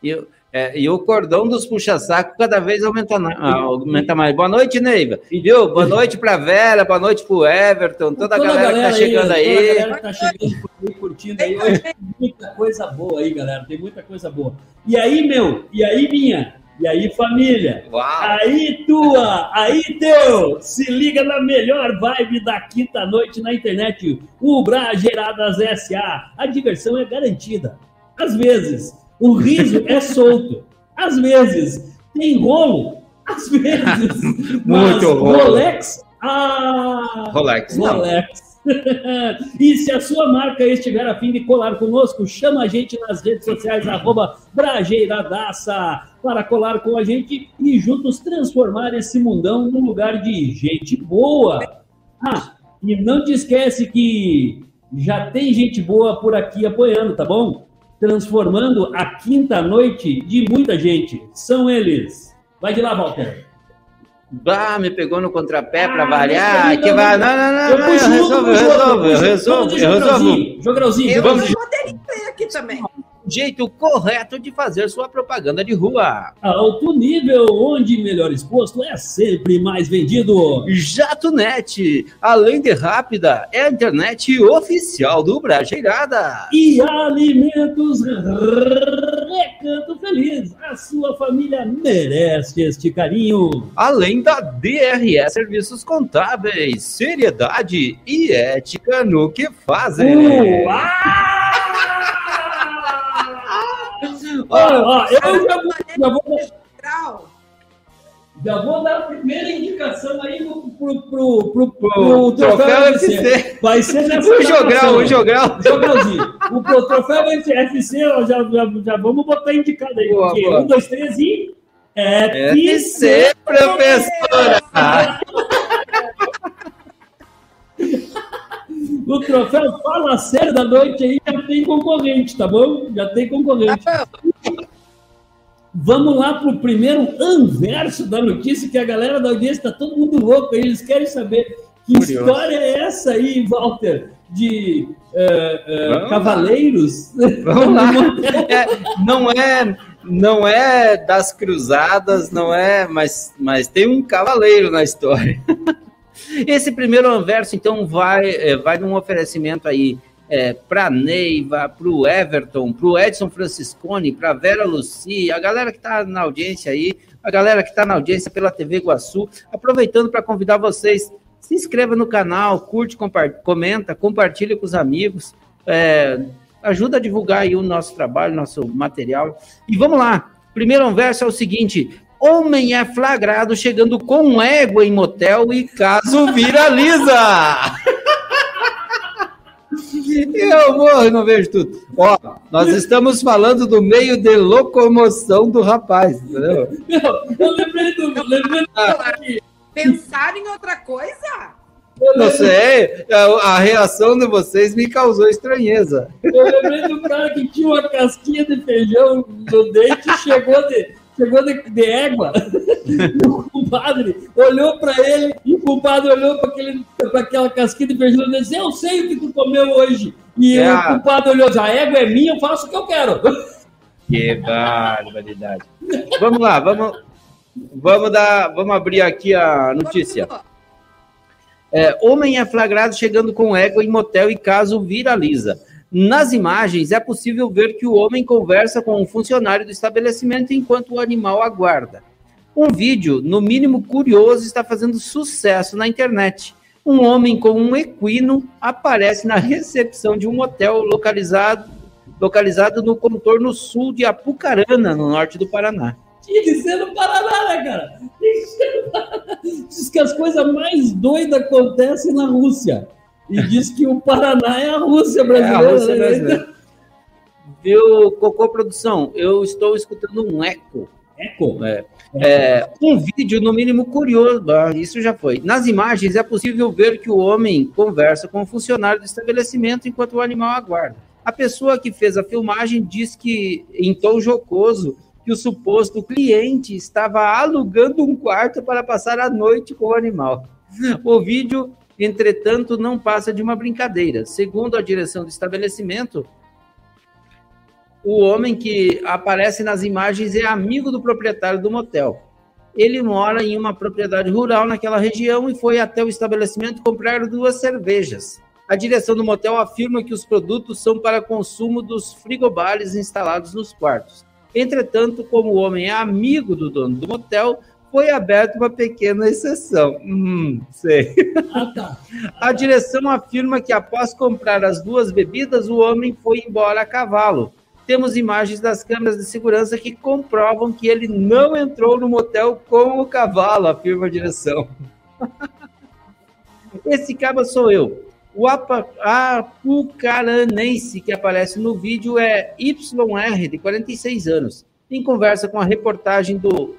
E, 0.06 0.14
o- 0.14 0.28
é, 0.52 0.78
e 0.78 0.88
o 0.88 0.98
cordão 1.00 1.46
dos 1.46 1.66
puxa-saco 1.66 2.36
cada 2.38 2.60
vez 2.60 2.82
aumenta, 2.82 3.16
ah, 3.16 3.54
aumenta 3.56 4.14
mais. 4.14 4.34
Boa 4.34 4.48
noite, 4.48 4.80
Neiva. 4.80 5.18
Viu? 5.30 5.68
Boa 5.68 5.84
noite 5.86 6.16
para 6.16 6.36
Vera, 6.36 6.84
boa 6.84 6.98
noite 6.98 7.24
para 7.24 7.36
o 7.36 7.46
Everton, 7.46 8.14
toda, 8.14 8.36
a 8.36 8.38
galera, 8.38 8.72
que 8.72 8.80
tá 8.82 8.92
chegando 8.92 9.22
Toda 9.22 9.34
a 9.34 9.36
aí. 9.36 9.54
galera 9.74 9.94
que 9.96 10.02
tá 10.02 10.12
chegando 10.12 10.56
aí, 10.86 10.94
curtindo 10.94 11.42
aí. 11.42 11.56
Hoje 11.58 11.78
tem 11.80 11.94
muita 12.20 12.48
coisa 12.50 12.86
boa 12.86 13.20
aí, 13.20 13.34
galera. 13.34 13.64
Tem 13.66 13.78
muita 13.78 14.02
coisa 14.02 14.30
boa. 14.30 14.54
E 14.86 14.96
aí, 14.96 15.26
meu? 15.26 15.64
E 15.72 15.84
aí, 15.84 16.08
minha? 16.08 16.54
E 16.78 16.86
aí, 16.86 17.10
família? 17.14 17.84
Uau! 17.90 18.04
Aí 18.20 18.84
tua, 18.86 19.50
aí 19.54 19.82
teu, 19.98 20.58
se 20.60 20.90
liga 20.90 21.24
na 21.24 21.40
melhor 21.40 21.98
vibe 21.98 22.44
da 22.44 22.60
quinta 22.60 23.04
noite 23.06 23.40
na 23.42 23.52
internet, 23.52 24.20
o 24.40 24.62
Brageiradas 24.62 25.56
SA. 25.86 26.30
A 26.36 26.46
diversão 26.46 26.96
é 26.98 27.04
garantida. 27.04 27.78
Às 28.18 28.36
vezes, 28.36 28.94
o 29.20 29.34
riso 29.34 29.82
é 29.86 30.00
solto. 30.00 30.64
Às 30.96 31.18
vezes, 31.18 31.96
tem 32.14 32.40
rolo. 32.40 32.98
Às 33.26 33.48
vezes, 33.48 34.22
mas 34.64 34.90
Muito 34.92 35.12
rolo. 35.14 35.44
Rolex, 35.44 36.04
ah, 36.22 37.30
Rolex. 37.32 37.76
Rolex. 37.76 38.46
e 39.60 39.76
se 39.76 39.92
a 39.92 40.00
sua 40.00 40.32
marca 40.32 40.64
estiver 40.64 41.06
a 41.06 41.18
fim 41.18 41.32
de 41.32 41.40
colar 41.40 41.76
conosco, 41.76 42.26
chama 42.26 42.62
a 42.62 42.66
gente 42.66 42.98
nas 43.00 43.22
redes 43.22 43.44
sociais, 43.44 43.86
arroba 43.86 44.36
Brajeiradaça, 44.52 46.02
para 46.22 46.42
colar 46.42 46.80
com 46.80 46.96
a 46.96 47.04
gente 47.04 47.48
e 47.60 47.78
juntos 47.78 48.18
transformar 48.18 48.92
esse 48.94 49.20
mundão 49.20 49.70
num 49.70 49.84
lugar 49.84 50.20
de 50.20 50.52
gente 50.52 50.96
boa. 50.96 51.60
Ah, 52.20 52.54
e 52.82 52.96
não 52.96 53.24
te 53.24 53.32
esquece 53.32 53.86
que 53.90 54.64
já 54.96 55.30
tem 55.30 55.52
gente 55.52 55.80
boa 55.80 56.20
por 56.20 56.34
aqui 56.34 56.66
apoiando, 56.66 57.14
tá 57.14 57.24
bom? 57.24 57.66
Transformando 57.98 58.92
a 58.94 59.14
quinta 59.16 59.62
noite 59.62 60.20
de 60.22 60.44
muita 60.50 60.78
gente. 60.78 61.22
São 61.32 61.68
eles. 61.70 62.34
Vai 62.60 62.74
de 62.74 62.82
lá, 62.82 62.94
Walter. 62.94 63.46
Bah, 64.30 64.78
me 64.78 64.90
pegou 64.90 65.20
no 65.20 65.30
contrapé 65.30 65.86
para 65.88 66.02
Ah, 66.02 66.06
variar. 66.06 66.66
mas 66.66 66.78
Que 66.80 66.88
não, 66.90 66.96
vai. 66.96 67.16
Não, 67.16 67.36
não, 67.36 67.52
não, 67.52 67.70
Eu 67.70 67.78
não, 67.78 67.86
eu 67.86 67.92
resolvo, 67.92 68.34
eu 68.48 68.52
resolvo, 68.54 69.06
eu 69.06 69.18
resolvo, 69.18 69.58
Vamos 69.66 69.74
de 69.76 69.84
eu 69.84 69.90
resolvo. 69.92 70.18
Jogralzinho, 70.18 70.62
Jogralzinho, 70.62 71.10
Eu 71.10 71.14
Jogralzinho. 71.22 71.54
poderia 71.58 71.94
ter 72.06 72.28
aqui 72.28 72.46
também. 72.48 72.82
Jeito 73.28 73.68
correto 73.68 74.38
de 74.38 74.52
fazer 74.52 74.88
sua 74.88 75.08
propaganda 75.08 75.64
de 75.64 75.74
rua. 75.74 76.32
Alto 76.40 76.92
nível, 76.92 77.46
onde 77.50 78.02
melhor 78.02 78.32
exposto 78.32 78.84
é 78.84 78.96
sempre 78.96 79.58
mais 79.58 79.88
vendido. 79.88 80.64
JatoNet, 80.68 82.06
além 82.20 82.60
de 82.60 82.72
rápida, 82.72 83.48
é 83.52 83.62
a 83.62 83.70
internet 83.70 84.40
oficial 84.40 85.22
do 85.22 85.40
Brajeirada. 85.40 86.48
E 86.52 86.80
alimentos 86.80 88.02
Recanto 88.02 89.98
Feliz. 90.00 90.54
A 90.62 90.76
sua 90.76 91.16
família 91.16 91.64
merece 91.66 92.62
este 92.62 92.90
carinho. 92.90 93.70
Além 93.74 94.22
da 94.22 94.40
DRE 94.40 95.28
Serviços 95.30 95.82
Contábeis, 95.82 96.82
seriedade 96.82 97.98
e 98.06 98.32
ética 98.32 99.04
no 99.04 99.30
que 99.30 99.48
fazem. 99.66 100.66
Ó, 104.48 104.58
ó, 104.58 105.06
eu 105.06 105.48
já 105.48 105.62
vou, 105.62 105.72
já, 105.98 106.08
vou, 106.08 106.40
Grau. 106.80 107.28
já 108.44 108.62
vou 108.62 108.84
dar 108.84 108.98
a 108.98 109.02
primeira 109.02 109.50
indicação 109.50 110.22
aí 110.22 110.44
pro, 110.44 110.70
pro, 110.70 111.02
pro, 111.02 111.52
pro, 111.52 111.72
pro 111.72 112.32
troféu 112.32 112.56
troféu 112.56 112.84
FC. 112.94 113.14
FC. 113.14 113.58
Vai 113.62 113.82
ser 113.82 114.02
nessa 114.08 114.30
O 114.30 114.42
jogral, 114.42 114.94
o 114.94 115.06
jogral. 115.06 115.62
Jogralzinho. 115.62 116.34
O 116.52 116.62
troféu 116.62 117.24
FC, 117.30 118.06
ó, 118.06 118.20
já, 118.22 118.42
já, 118.44 118.72
já 118.84 118.96
vamos 118.96 119.26
botar 119.26 119.54
indicado 119.54 119.98
aí. 119.98 120.08
Boa, 120.10 120.28
porque 120.28 120.42
boa. 120.42 120.60
um, 120.60 120.66
dois, 120.66 120.86
três 120.86 121.18
e. 121.18 121.54
FC, 121.96 123.34
professora. 123.42 124.60
O 129.06 129.20
troféu 129.20 129.78
Fala 129.82 130.18
Sério 130.18 130.52
da 130.52 130.64
Noite 130.64 131.04
aí 131.04 131.20
já 131.24 131.42
tem 131.42 131.64
concorrente, 131.64 132.36
tá 132.36 132.48
bom? 132.48 132.88
Já 132.94 133.06
tem 133.10 133.28
concorrente. 133.28 133.84
Vamos 135.72 136.16
lá 136.16 136.34
pro 136.34 136.58
primeiro 136.58 137.14
anverso 137.20 138.08
da 138.08 138.20
notícia, 138.20 138.68
que 138.68 138.78
a 138.78 138.84
galera 138.84 139.20
da 139.20 139.28
audiência 139.28 139.62
tá 139.62 139.72
todo 139.72 139.96
mundo 139.96 140.24
louco 140.24 140.54
aí, 140.54 140.62
eles 140.62 140.80
querem 140.80 141.06
saber 141.06 141.44
que 141.86 141.92
Curioso. 141.92 142.12
história 142.12 142.56
é 142.56 142.78
essa 142.80 143.12
aí, 143.12 143.46
Walter, 143.46 144.10
de 144.30 144.88
Vamos 145.12 146.02
lá. 146.02 146.08
cavaleiros? 146.08 147.12
Vamos 147.44 147.74
lá. 147.74 147.92
É, 148.48 148.66
não 149.04 149.30
é 149.30 149.76
não 150.08 150.46
é 150.46 150.96
das 150.96 151.32
cruzadas, 151.32 152.30
não 152.30 152.54
é, 152.54 152.86
mas, 152.86 153.34
mas 153.38 153.66
tem 153.68 153.86
um 153.88 154.02
cavaleiro 154.02 154.70
na 154.70 154.82
história. 154.82 155.40
Esse 156.46 156.72
primeiro 156.72 157.08
anverso, 157.08 157.56
então, 157.56 157.86
vai, 157.86 158.30
é, 158.30 158.56
vai 158.56 158.78
num 158.78 158.94
oferecimento 158.94 159.68
aí 159.68 159.98
é, 160.28 160.52
para 160.52 160.90
Neiva, 160.90 161.68
para 161.68 161.88
o 161.88 162.06
Everton, 162.06 162.72
para 162.72 162.86
o 162.86 162.98
Edson 162.98 163.30
Franciscone, 163.30 164.12
para 164.12 164.32
Vera 164.32 164.64
Luci, 164.64 165.30
a 165.30 165.38
galera 165.38 165.70
que 165.70 165.78
está 165.78 166.04
na 166.04 166.22
audiência 166.22 166.72
aí, 166.72 166.98
a 167.22 167.30
galera 167.30 167.62
que 167.62 167.70
está 167.70 167.86
na 167.86 167.94
audiência 167.94 168.30
pela 168.30 168.50
TV 168.50 168.76
Iguaçu, 168.76 169.28
aproveitando 169.52 170.10
para 170.10 170.22
convidar 170.22 170.58
vocês, 170.58 171.12
se 171.40 171.54
inscreva 171.54 171.94
no 171.94 172.06
canal, 172.06 172.60
curte, 172.60 172.96
comenta, 173.42 173.94
compartilha 173.94 174.56
com 174.56 174.66
os 174.66 174.74
amigos, 174.74 175.34
é, 175.66 176.20
ajuda 176.62 176.96
a 176.96 177.00
divulgar 177.00 177.42
aí 177.42 177.54
o 177.54 177.62
nosso 177.62 177.94
trabalho, 177.94 178.34
nosso 178.34 178.66
material. 178.66 179.38
E 179.68 179.76
vamos 179.76 179.98
lá, 179.98 180.30
primeiro 180.52 180.92
verso 180.92 181.24
é 181.24 181.26
o 181.26 181.32
seguinte: 181.32 182.00
homem 182.20 182.74
é 182.74 182.84
flagrado 182.84 183.56
chegando 183.56 183.98
com 183.98 184.40
égua 184.40 184.84
em 184.84 184.92
motel 184.92 185.52
e 185.52 185.64
caso 185.64 186.32
viraliza. 186.32 187.14
Eu 190.34 190.76
morro 190.76 191.04
e 191.04 191.10
não 191.10 191.24
vejo 191.24 191.50
tudo. 191.50 191.82
Ó, 191.96 192.16
nós 192.50 192.68
estamos 192.68 193.22
falando 193.22 193.66
do 193.66 193.82
meio 193.82 194.16
de 194.16 194.36
locomoção 194.36 195.50
do 195.50 195.60
rapaz, 195.60 196.22
entendeu? 196.22 196.68
Meu, 196.88 197.00
eu 197.38 197.50
lembrei 197.52 197.94
do. 197.94 198.06
Lembrei 198.24 198.62
do 198.62 199.40
Pensar 199.74 200.36
em 200.36 200.48
outra 200.48 200.76
coisa? 200.76 201.54
eu 202.00 202.16
Não 202.16 202.30
sei, 202.30 203.04
a, 203.10 203.54
a 203.54 203.58
reação 203.58 204.18
de 204.18 204.26
vocês 204.26 204.74
me 204.74 204.88
causou 204.88 205.28
estranheza. 205.28 206.08
Eu 206.22 206.44
lembrei 206.44 206.82
do 206.88 207.02
cara 207.02 207.30
que 207.34 207.48
tinha 207.48 207.68
uma 207.68 207.88
casquinha 207.88 208.44
de 208.44 208.60
feijão 208.62 209.24
no 209.28 209.72
dente, 209.72 210.10
chegou 210.22 210.66
de, 210.68 210.94
chegou 211.16 211.44
de, 211.44 211.70
de 211.70 211.84
égua. 211.84 212.32
o 213.26 213.50
compadre 213.50 214.28
olhou 214.34 214.78
para 214.78 214.94
ele 215.08 215.34
e 215.44 215.54
o 215.54 215.60
compadre 215.60 216.12
olhou 216.12 216.38
para 216.38 217.20
aquela 217.20 217.50
casquinha 217.50 217.88
de 217.88 217.96
feijão 217.96 218.26
e 218.26 218.38
disse: 218.38 218.56
Eu 218.56 218.70
sei 218.72 219.06
o 219.06 219.08
que 219.08 219.16
tu 219.16 219.32
comeu 219.32 219.70
hoje. 219.70 220.14
E 220.38 220.58
é. 220.58 220.72
o 220.72 220.82
compadre 220.88 221.30
olhou: 221.30 221.48
A 221.58 221.68
égua 221.68 221.98
é 221.98 222.06
minha, 222.06 222.34
eu 222.34 222.40
faço 222.40 222.66
o 222.66 222.70
que 222.70 222.76
eu 222.76 222.86
quero. 222.86 223.20
Que 224.08 224.36
barbaridade. 224.36 225.64
Vamos 226.20 226.38
lá, 226.38 226.60
vamos, 226.60 227.02
vamos, 227.74 228.12
dar, 228.12 228.48
vamos 228.48 228.74
abrir 228.74 229.00
aqui 229.00 229.34
a 229.34 229.74
notícia. 229.74 230.28
É, 231.72 231.98
homem 232.00 232.38
é 232.38 232.46
flagrado 232.46 232.96
chegando 232.96 233.32
com 233.32 233.56
égua 233.56 233.84
em 233.84 233.88
motel 233.88 234.30
e 234.30 234.36
caso 234.36 234.80
viraliza. 234.80 235.60
Nas 235.98 236.34
imagens, 236.34 236.92
é 236.92 237.00
possível 237.00 237.48
ver 237.48 237.78
que 237.78 237.86
o 237.86 237.94
homem 237.94 238.22
conversa 238.22 238.82
com 238.82 239.00
um 239.00 239.06
funcionário 239.06 239.64
do 239.64 239.72
estabelecimento 239.72 240.52
enquanto 240.52 240.92
o 240.92 241.00
animal 241.00 241.42
aguarda. 241.42 242.02
Um 242.54 242.68
vídeo, 242.68 243.22
no 243.22 243.40
mínimo 243.40 243.82
curioso, 243.82 244.44
está 244.44 244.62
fazendo 244.62 245.00
sucesso 245.00 245.74
na 245.74 245.88
internet. 245.88 246.54
Um 246.84 247.02
homem 247.02 247.40
com 247.40 247.52
um 247.52 247.74
equino 247.74 248.46
aparece 248.60 249.26
na 249.26 249.36
recepção 249.36 250.18
de 250.18 250.28
um 250.28 250.38
hotel 250.38 250.82
localizado, 250.82 251.70
localizado 252.20 252.82
no 252.82 252.94
contorno 252.94 253.54
sul 253.54 253.90
de 253.90 254.04
Apucarana, 254.04 254.94
no 254.94 255.08
norte 255.08 255.38
do 255.38 255.48
Paraná. 255.48 255.96
Tinha 256.20 256.42
que 256.42 256.76
no 256.76 256.92
Paraná, 256.92 257.48
né, 257.48 257.64
cara? 257.64 258.00
Diz 259.42 259.88
que 259.88 259.98
as 259.98 260.12
coisas 260.12 260.52
mais 260.52 260.92
doidas 260.92 261.40
acontecem 261.40 262.12
na 262.12 262.26
Rússia. 262.26 262.86
E 263.28 263.42
diz 263.42 263.70
que 263.70 263.86
o 263.86 264.00
Paraná 264.00 264.60
é 264.60 264.70
a 264.70 264.78
Rússia 264.78 265.24
brasileira. 265.24 265.64
É 265.64 265.68
a 265.68 265.70
Rússia 265.70 265.94
né? 265.94 266.06
brasileira. 266.06 266.54
Viu, 267.62 268.12
Cocô 268.12 268.48
Produção? 268.48 269.10
Eu 269.14 269.42
estou 269.42 269.74
escutando 269.74 270.24
um 270.24 270.42
eco. 270.42 270.88
Eco? 271.18 271.64
É. 271.64 271.84
É, 272.14 272.70
um 272.80 272.98
vídeo, 272.98 273.40
no 273.40 273.52
mínimo, 273.52 273.84
curioso. 273.86 274.48
Ah, 274.50 274.70
isso 274.74 275.00
já 275.02 275.12
foi. 275.12 275.40
Nas 275.44 275.66
imagens 275.66 276.16
é 276.16 276.22
possível 276.22 276.70
ver 276.70 276.98
que 276.98 277.10
o 277.10 277.18
homem 277.18 277.66
conversa 277.74 278.28
com 278.28 278.42
o 278.42 278.46
funcionário 278.46 279.00
do 279.00 279.04
estabelecimento 279.04 279.88
enquanto 279.88 280.14
o 280.14 280.20
animal 280.20 280.50
aguarda. 280.50 280.96
A 281.24 281.32
pessoa 281.32 281.78
que 281.78 281.92
fez 281.92 282.16
a 282.16 282.22
filmagem 282.22 282.82
diz 282.82 283.16
que, 283.16 283.64
em 283.74 283.92
tom 283.92 284.20
jocoso, 284.20 284.96
que 285.24 285.32
o 285.32 285.36
suposto 285.36 286.02
cliente 286.02 286.76
estava 286.76 287.20
alugando 287.20 288.04
um 288.04 288.14
quarto 288.14 288.62
para 288.62 288.84
passar 288.84 289.18
a 289.18 289.28
noite 289.28 289.74
com 289.74 289.86
o 289.86 289.94
animal. 289.94 290.44
O 291.04 291.20
vídeo 291.20 291.72
entretanto, 291.98 292.76
não 292.76 292.98
passa 292.98 293.32
de 293.32 293.42
uma 293.42 293.56
brincadeira. 293.56 294.24
Segundo 294.24 294.76
a 294.76 294.82
direção 294.82 295.24
do 295.24 295.28
estabelecimento, 295.28 296.26
o 298.04 298.20
homem 298.20 298.54
que 298.54 299.00
aparece 299.04 299.62
nas 299.62 299.82
imagens 299.82 300.34
é 300.36 300.44
amigo 300.44 300.90
do 300.90 301.02
proprietário 301.02 301.60
do 301.60 301.70
motel. 301.70 302.22
Ele 302.76 303.02
mora 303.02 303.42
em 303.42 303.56
uma 303.56 303.74
propriedade 303.74 304.30
rural 304.30 304.66
naquela 304.66 304.98
região 304.98 305.48
e 305.48 305.54
foi 305.54 305.80
até 305.80 306.04
o 306.04 306.08
estabelecimento 306.08 306.82
comprar 306.82 307.26
duas 307.26 307.60
cervejas. 307.60 308.40
A 308.68 308.76
direção 308.76 309.14
do 309.14 309.24
motel 309.24 309.56
afirma 309.56 310.04
que 310.04 310.12
os 310.12 310.26
produtos 310.26 310.80
são 310.80 310.98
para 310.98 311.22
consumo 311.22 311.80
dos 311.80 312.12
frigobares 312.12 312.94
instalados 312.94 313.54
nos 313.54 313.72
quartos. 313.72 314.24
Entretanto, 314.54 315.24
como 315.24 315.50
o 315.50 315.56
homem 315.56 315.86
é 315.86 315.92
amigo 315.92 316.54
do 316.54 316.70
dono 316.70 316.96
do 316.96 317.08
motel, 317.08 317.60
foi 317.90 318.10
aberta 318.10 318.58
uma 318.58 318.68
pequena 318.68 319.28
exceção. 319.28 319.98
Hum, 320.04 320.60
sei. 320.70 321.14
Ah, 321.54 321.72
tá. 321.74 321.96
A 322.40 322.52
direção 322.52 323.08
afirma 323.08 323.60
que 323.60 323.72
após 323.72 324.12
comprar 324.12 324.64
as 324.64 324.82
duas 324.82 325.10
bebidas, 325.10 325.68
o 325.68 325.78
homem 325.78 326.16
foi 326.22 326.44
embora 326.46 326.82
a 326.82 326.86
cavalo. 326.86 327.52
Temos 327.86 328.16
imagens 328.16 328.60
das 328.60 328.82
câmeras 328.82 329.16
de 329.16 329.24
segurança 329.24 329.78
que 329.78 329.92
comprovam 329.92 330.72
que 330.72 330.88
ele 330.88 331.06
não 331.06 331.56
entrou 331.56 331.96
no 331.98 332.08
motel 332.08 332.60
com 332.68 333.00
o 333.00 333.06
cavalo, 333.06 333.68
afirma 333.68 334.06
a 334.06 334.10
direção. 334.10 334.66
Esse 336.84 337.14
cabo 337.14 337.44
sou 337.44 337.70
eu. 337.70 338.04
O 338.34 338.48
apucaranense 338.48 341.00
que 341.00 341.12
aparece 341.12 341.58
no 341.58 341.78
vídeo 341.78 342.18
é 342.18 342.54
YR, 342.58 343.48
de 343.48 343.56
46 343.56 344.26
anos. 344.26 344.66
Em 344.90 345.02
conversa 345.02 345.48
com 345.48 345.58
a 345.58 345.64
reportagem 345.64 346.36
do 346.36 346.76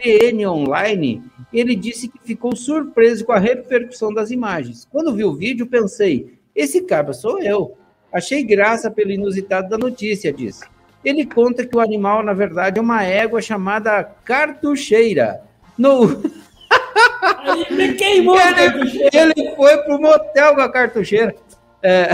TN 0.00 0.46
Online, 0.46 1.22
ele 1.52 1.74
disse 1.74 2.08
que 2.08 2.18
ficou 2.22 2.54
surpreso 2.54 3.24
com 3.24 3.32
a 3.32 3.38
repercussão 3.38 4.12
das 4.12 4.30
imagens. 4.30 4.86
Quando 4.90 5.14
vi 5.14 5.24
o 5.24 5.34
vídeo, 5.34 5.66
pensei: 5.66 6.38
esse 6.54 6.82
cara 6.82 7.12
sou 7.12 7.40
eu. 7.40 7.76
Achei 8.12 8.42
graça 8.42 8.90
pelo 8.90 9.10
inusitado 9.10 9.68
da 9.68 9.78
notícia, 9.78 10.32
disse. 10.32 10.64
Ele 11.04 11.24
conta 11.24 11.64
que 11.64 11.76
o 11.76 11.80
animal, 11.80 12.22
na 12.22 12.32
verdade, 12.32 12.78
é 12.78 12.82
uma 12.82 13.04
égua 13.04 13.40
chamada 13.40 14.02
cartucheira. 14.24 15.40
No... 15.76 16.22
Me 17.70 17.94
queimou, 17.94 18.36
ele, 18.38 19.08
ele 19.12 19.56
foi 19.56 19.76
pro 19.78 20.00
motel 20.00 20.54
com 20.54 20.60
a 20.60 20.72
cartucheira. 20.72 21.34
É... 21.82 22.08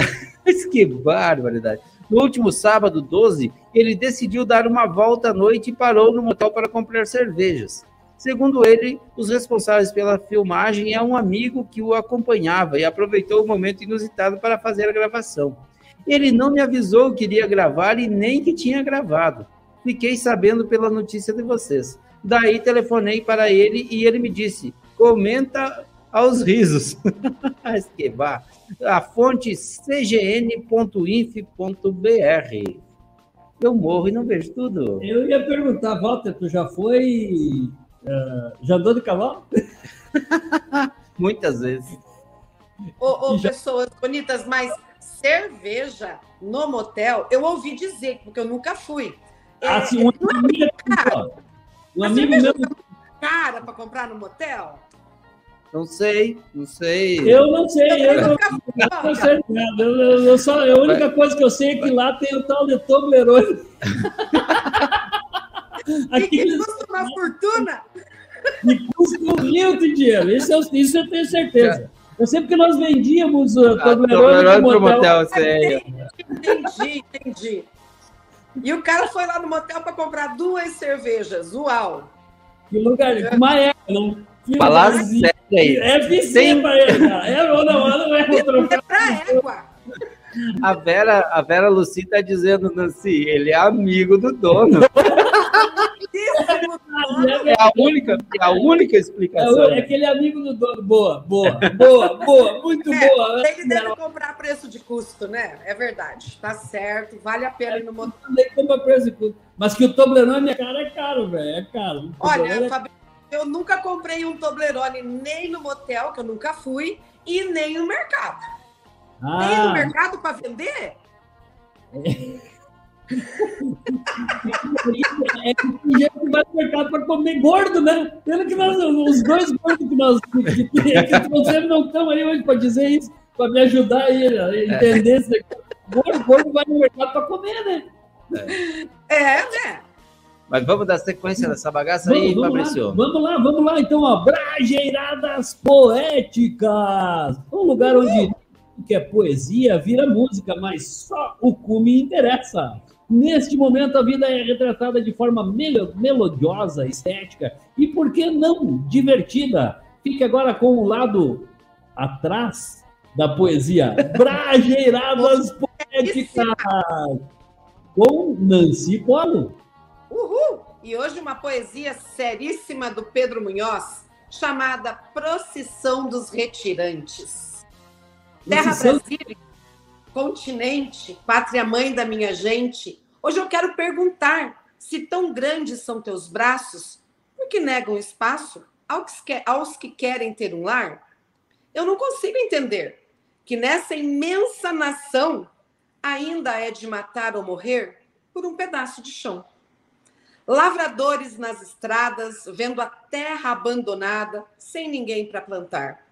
que 0.71 0.85
barbaridade. 0.85 1.81
No 2.11 2.21
último 2.21 2.53
sábado, 2.53 3.01
12, 3.01 3.53
ele 3.75 3.95
decidiu 3.95 4.45
dar 4.45 4.67
uma 4.67 4.87
volta 4.87 5.31
à 5.31 5.35
noite 5.35 5.71
e 5.71 5.75
parou 5.75 6.13
no 6.13 6.23
motel 6.23 6.51
para 6.51 6.69
comprar 6.69 7.07
cervejas. 7.07 7.85
Segundo 8.17 8.67
ele, 8.67 9.01
os 9.17 9.29
responsáveis 9.29 9.93
pela 9.93 10.19
filmagem 10.19 10.95
é 10.95 11.03
um 11.03 11.17
amigo 11.17 11.67
que 11.71 11.83
o 11.83 11.95
acompanhava 11.95 12.79
e 12.79 12.85
aproveitou 12.85 13.43
o 13.43 13.47
momento 13.47 13.83
inusitado 13.83 14.39
para 14.39 14.59
fazer 14.59 14.89
a 14.89 14.93
gravação. 14.93 15.57
Ele 16.07 16.31
não 16.31 16.51
me 16.51 16.61
avisou 16.61 17.13
que 17.13 17.25
iria 17.25 17.47
gravar 17.47 17.99
e 17.99 18.07
nem 18.07 18.43
que 18.43 18.53
tinha 18.53 18.83
gravado. 18.83 19.47
Fiquei 19.83 20.17
sabendo 20.17 20.67
pela 20.67 20.89
notícia 20.89 21.35
de 21.35 21.43
vocês. 21.43 21.99
Daí 22.23 22.59
telefonei 22.59 23.21
para 23.21 23.51
ele 23.51 23.87
e 23.91 24.07
ele 24.07 24.19
me 24.19 24.31
disse: 24.31 24.73
comenta 24.97 25.85
aos 26.15 26.43
risos. 26.43 26.97
Esquebar 27.75 28.47
a 28.85 29.01
fonte 29.01 29.55
cgn.inf.br. 29.57 30.55
Eu 33.61 33.75
morro 33.75 34.09
e 34.09 34.13
não 34.13 34.25
vejo 34.25 34.53
tudo. 34.53 35.03
Eu 35.03 35.29
ia 35.29 35.45
perguntar, 35.45 36.01
Walter, 36.01 36.35
tu 36.35 36.49
já 36.49 36.69
foi. 36.69 37.71
Uh, 38.03 38.53
já 38.63 38.77
andou 38.77 38.95
de 38.95 39.01
cavalo? 39.01 39.47
Muitas 41.19 41.61
vezes. 41.61 41.99
Ô, 43.01 43.33
ô 43.33 43.39
já... 43.39 43.51
pessoas 43.51 43.89
bonitas, 44.01 44.47
mas 44.47 44.73
cerveja 45.01 46.19
no 46.41 46.69
motel, 46.69 47.27
eu 47.31 47.43
ouvi 47.43 47.75
dizer, 47.75 48.21
porque 48.25 48.41
eu 48.41 48.45
nunca 48.45 48.75
fui. 48.75 49.17
Ah, 49.63 49.79
é, 49.79 49.97
um 49.97 50.05
não 50.05 50.67
é 50.67 50.95
caro. 50.95 51.33
Um 51.97 52.05
amigo 52.05 52.31
meu. 52.31 52.55
cara 53.21 53.63
para 53.63 53.73
comprar 53.73 54.09
no 54.09 54.17
motel? 54.17 54.79
Não 55.75 55.85
sei, 55.85 56.39
não 56.55 56.65
sei. 56.65 57.19
Eu 57.29 57.51
não 57.51 57.69
sei, 57.69 58.07
eu 58.07 58.23
não, 58.23 58.31
eu 58.31 58.39
não 59.03 59.15
sei 59.17 59.41
nada. 59.49 59.83
Eu, 59.83 60.25
eu, 60.25 60.39
só, 60.39 60.61
a 60.61 60.81
única 60.81 61.11
coisa 61.11 61.37
que 61.37 61.43
eu 61.43 61.51
sei 61.51 61.71
é 61.71 61.77
que 61.79 61.91
lá 61.91 62.13
tem 62.13 62.33
o 62.37 62.45
tal 62.45 62.65
de 62.65 62.79
Toblerone. 62.79 63.61
Aqui 66.13 66.57
custa 66.57 66.87
uma 66.89 67.09
fortuna. 67.09 67.83
E 68.65 68.79
custa 68.95 69.19
um 69.19 69.35
rio 69.43 69.77
de 69.77 69.95
dinheiro. 69.95 70.31
Isso 70.31 70.53
eu, 70.53 70.61
isso 70.75 70.97
eu 70.97 71.11
tenho 71.11 71.27
certeza. 71.27 71.91
Eu 72.21 72.27
sei 72.29 72.43
porque 72.43 72.55
nós 72.55 72.77
vendíamos 72.77 73.57
o 73.57 73.73
ah, 73.73 73.83
Toblerone 73.83 74.63
pro 74.63 74.81
motel. 74.81 75.27
sei. 75.27 75.85
Entendi, 76.31 77.05
entendi. 77.13 77.65
E 78.63 78.73
o 78.73 78.81
cara 78.81 79.09
foi 79.09 79.27
lá 79.27 79.41
no 79.41 79.49
motel 79.49 79.81
para 79.81 79.93
comprar 79.93 80.37
duas 80.37 80.71
cervejas. 80.75 81.53
Uau! 81.53 82.09
Que 82.71 82.79
lugar, 82.79 83.17
uma 83.35 83.57
época, 83.57 83.93
não 83.93 84.34
Falar 84.59 84.93
sério 84.93 85.35
aí. 85.53 85.77
É 85.77 85.99
vizinha 86.01 86.61
pra 86.61 86.77
ele, 86.79 87.09
cara. 87.09 87.29
É 87.29 87.53
ou 87.53 87.65
não, 87.65 87.89
não 87.89 88.15
é 88.15 88.31
outra. 88.31 88.77
É 88.77 88.81
pra 88.83 89.23
égua. 89.29 89.75
A 90.63 90.75
Vera, 90.75 91.29
a 91.31 91.43
Vera 91.43 91.69
Luci 91.69 92.05
tá 92.07 92.21
dizendo 92.21 92.73
assim, 92.81 93.23
ele 93.23 93.51
é 93.51 93.57
amigo 93.57 94.19
do 94.19 94.33
dono. 94.33 94.81
é 97.47 97.55
a 97.57 97.71
única, 97.77 98.19
é 98.41 98.45
a 98.45 98.51
única 98.51 98.97
explicação. 98.97 99.71
É, 99.71 99.79
é 99.79 99.83
que 99.83 99.95
ele 99.95 100.05
é 100.05 100.09
amigo 100.09 100.41
do 100.41 100.55
dono. 100.55 100.83
Boa, 100.83 101.21
boa, 101.21 101.53
boa, 101.77 102.17
boa, 102.17 102.63
muito 102.63 102.93
é, 102.93 103.09
boa. 103.09 103.43
Ele 103.49 103.69
deve 103.69 103.95
comprar 103.95 104.37
preço 104.37 104.69
de 104.69 104.81
custo, 104.81 105.29
né? 105.29 105.59
É 105.65 105.75
verdade. 105.75 106.37
Tá 106.41 106.55
certo, 106.55 107.17
vale 107.23 107.45
a 107.45 107.51
pena 107.51 107.79
ir 107.79 107.85
no 107.85 107.93
motor. 107.93 108.13
compra 108.57 108.79
preço 108.79 109.05
de 109.07 109.13
custo. 109.13 109.37
Mas 109.57 109.75
que 109.75 109.85
o 109.85 109.93
Toblerone 109.93 110.51
é 110.51 110.55
caro, 110.55 110.79
é 110.79 110.91
caro, 110.91 111.29
velho. 111.29 111.57
É 111.57 111.67
caro. 111.73 112.11
Olha, 112.19 112.49
é... 112.49 113.04
Eu 113.35 113.45
nunca 113.45 113.79
comprei 113.79 114.25
um 114.25 114.37
Toblerone 114.37 115.03
nem 115.03 115.51
no 115.51 115.61
motel, 115.61 116.13
que 116.13 116.21
eu 116.21 116.25
nunca 116.25 116.55
fui, 116.55 117.01
e 117.27 117.45
nem 117.45 117.77
no 117.77 117.87
mercado. 117.87 118.41
Ah. 119.21 119.39
Nem 119.49 119.59
no 119.59 119.73
mercado 119.73 120.19
para 120.19 120.37
vender? 120.37 120.93
É. 121.93 122.55
é 125.45 125.55
que 125.55 125.73
tem 125.73 125.99
gente 125.99 126.19
que 126.21 126.31
vai 126.31 126.43
no 126.49 126.55
mercado 126.55 126.91
para 126.91 127.07
comer 127.07 127.41
gordo, 127.41 127.81
né? 127.81 128.19
Pelo 128.25 128.47
que 128.47 128.55
nós, 128.55 128.77
os 128.77 129.23
dois 129.25 129.51
gordos 129.51 129.89
que 129.89 129.97
nós 129.97 130.21
que, 130.21 131.03
que, 131.03 131.21
trouxemos 131.29 131.69
não 131.69 131.87
estão 131.87 132.11
aí 132.11 132.25
hoje 132.25 132.45
para 132.45 132.55
dizer 132.55 132.89
isso, 132.89 133.13
para 133.37 133.51
me 133.51 133.61
ajudar 133.63 134.05
aí 134.05 134.39
a 134.39 134.77
entender. 134.77 135.25
É. 135.35 135.65
Gordo, 135.93 136.25
gordo 136.25 136.53
vai 136.53 136.65
no 136.69 136.79
mercado 136.79 137.13
para 137.13 137.23
comer, 137.23 137.65
né? 137.65 137.83
É, 139.09 139.17
é 139.17 139.51
né? 139.51 139.81
Mas 140.49 140.65
vamos 140.65 140.87
dar 140.87 140.99
sequência 140.99 141.49
nessa 141.49 141.71
bagaça 141.71 142.13
aí, 142.13 142.35
vamos, 142.35 142.49
vamos 142.49 142.69
Fabrício. 142.69 142.89
Lá, 142.89 142.95
vamos 142.95 143.23
lá, 143.23 143.39
vamos 143.39 143.65
lá. 143.65 143.81
Então, 143.81 144.03
ó, 144.03 144.25
Brajeiradas 144.25 145.55
Poéticas. 145.55 147.41
Um 147.53 147.63
lugar 147.63 147.97
onde 147.97 148.31
que 148.87 148.95
é 148.95 149.01
poesia 149.01 149.79
vira 149.79 150.07
música, 150.07 150.55
mas 150.61 150.87
só 150.87 151.37
o 151.41 151.55
cume 151.55 152.03
interessa. 152.03 152.81
Neste 153.09 153.57
momento, 153.57 153.97
a 153.99 154.03
vida 154.03 154.27
é 154.27 154.43
retratada 154.43 155.01
de 155.01 155.13
forma 155.13 155.45
melodiosa, 155.95 156.87
estética 156.87 157.53
e, 157.77 157.87
por 157.87 158.13
que 158.13 158.31
não, 158.31 158.79
divertida. 158.89 159.81
Fique 160.03 160.25
agora 160.25 160.55
com 160.55 160.79
o 160.79 160.87
lado 160.87 161.49
atrás 161.95 162.85
da 163.17 163.29
poesia. 163.29 163.95
Brajeiradas 164.17 165.53
Poéticas 165.53 166.45
com 167.95 168.37
Nancy 168.39 168.99
Polo. 168.99 169.64
Uhul! 170.15 170.65
E 170.81 170.97
hoje 170.97 171.19
uma 171.19 171.35
poesia 171.35 171.93
seríssima 171.93 172.89
do 172.89 173.03
Pedro 173.03 173.43
Munhoz, 173.43 174.05
chamada 174.31 174.95
Procissão 174.95 176.09
dos 176.09 176.31
Retirantes. 176.31 177.67
Terra 178.49 178.77
Brasília, 178.77 179.37
continente, 180.13 181.19
pátria-mãe 181.27 181.93
da 181.93 182.05
minha 182.05 182.33
gente, 182.33 183.05
hoje 183.21 183.41
eu 183.41 183.49
quero 183.49 183.75
perguntar 183.75 184.65
se 184.79 185.01
tão 185.01 185.33
grandes 185.33 185.81
são 185.81 186.01
teus 186.01 186.29
braços, 186.29 187.03
por 187.37 187.49
que 187.49 187.59
negam 187.59 187.99
espaço 187.99 188.65
aos 189.45 189.77
que 189.77 189.91
querem 189.91 190.33
ter 190.33 190.55
um 190.55 190.63
lar? 190.63 191.09
Eu 191.75 191.85
não 191.85 191.97
consigo 191.97 192.39
entender 192.39 193.11
que 193.45 193.57
nessa 193.57 193.97
imensa 193.97 194.73
nação 194.73 195.51
ainda 196.01 196.53
é 196.53 196.71
de 196.71 196.87
matar 196.87 197.35
ou 197.35 197.43
morrer 197.43 197.99
por 198.33 198.47
um 198.47 198.55
pedaço 198.55 199.03
de 199.03 199.11
chão. 199.11 199.45
Lavradores 200.47 201.39
nas 201.39 201.63
estradas, 201.63 202.45
vendo 202.49 202.83
a 202.83 202.87
terra 202.87 203.53
abandonada, 203.53 204.45
sem 204.59 204.89
ninguém 204.89 205.27
para 205.27 205.41
plantar. 205.41 206.07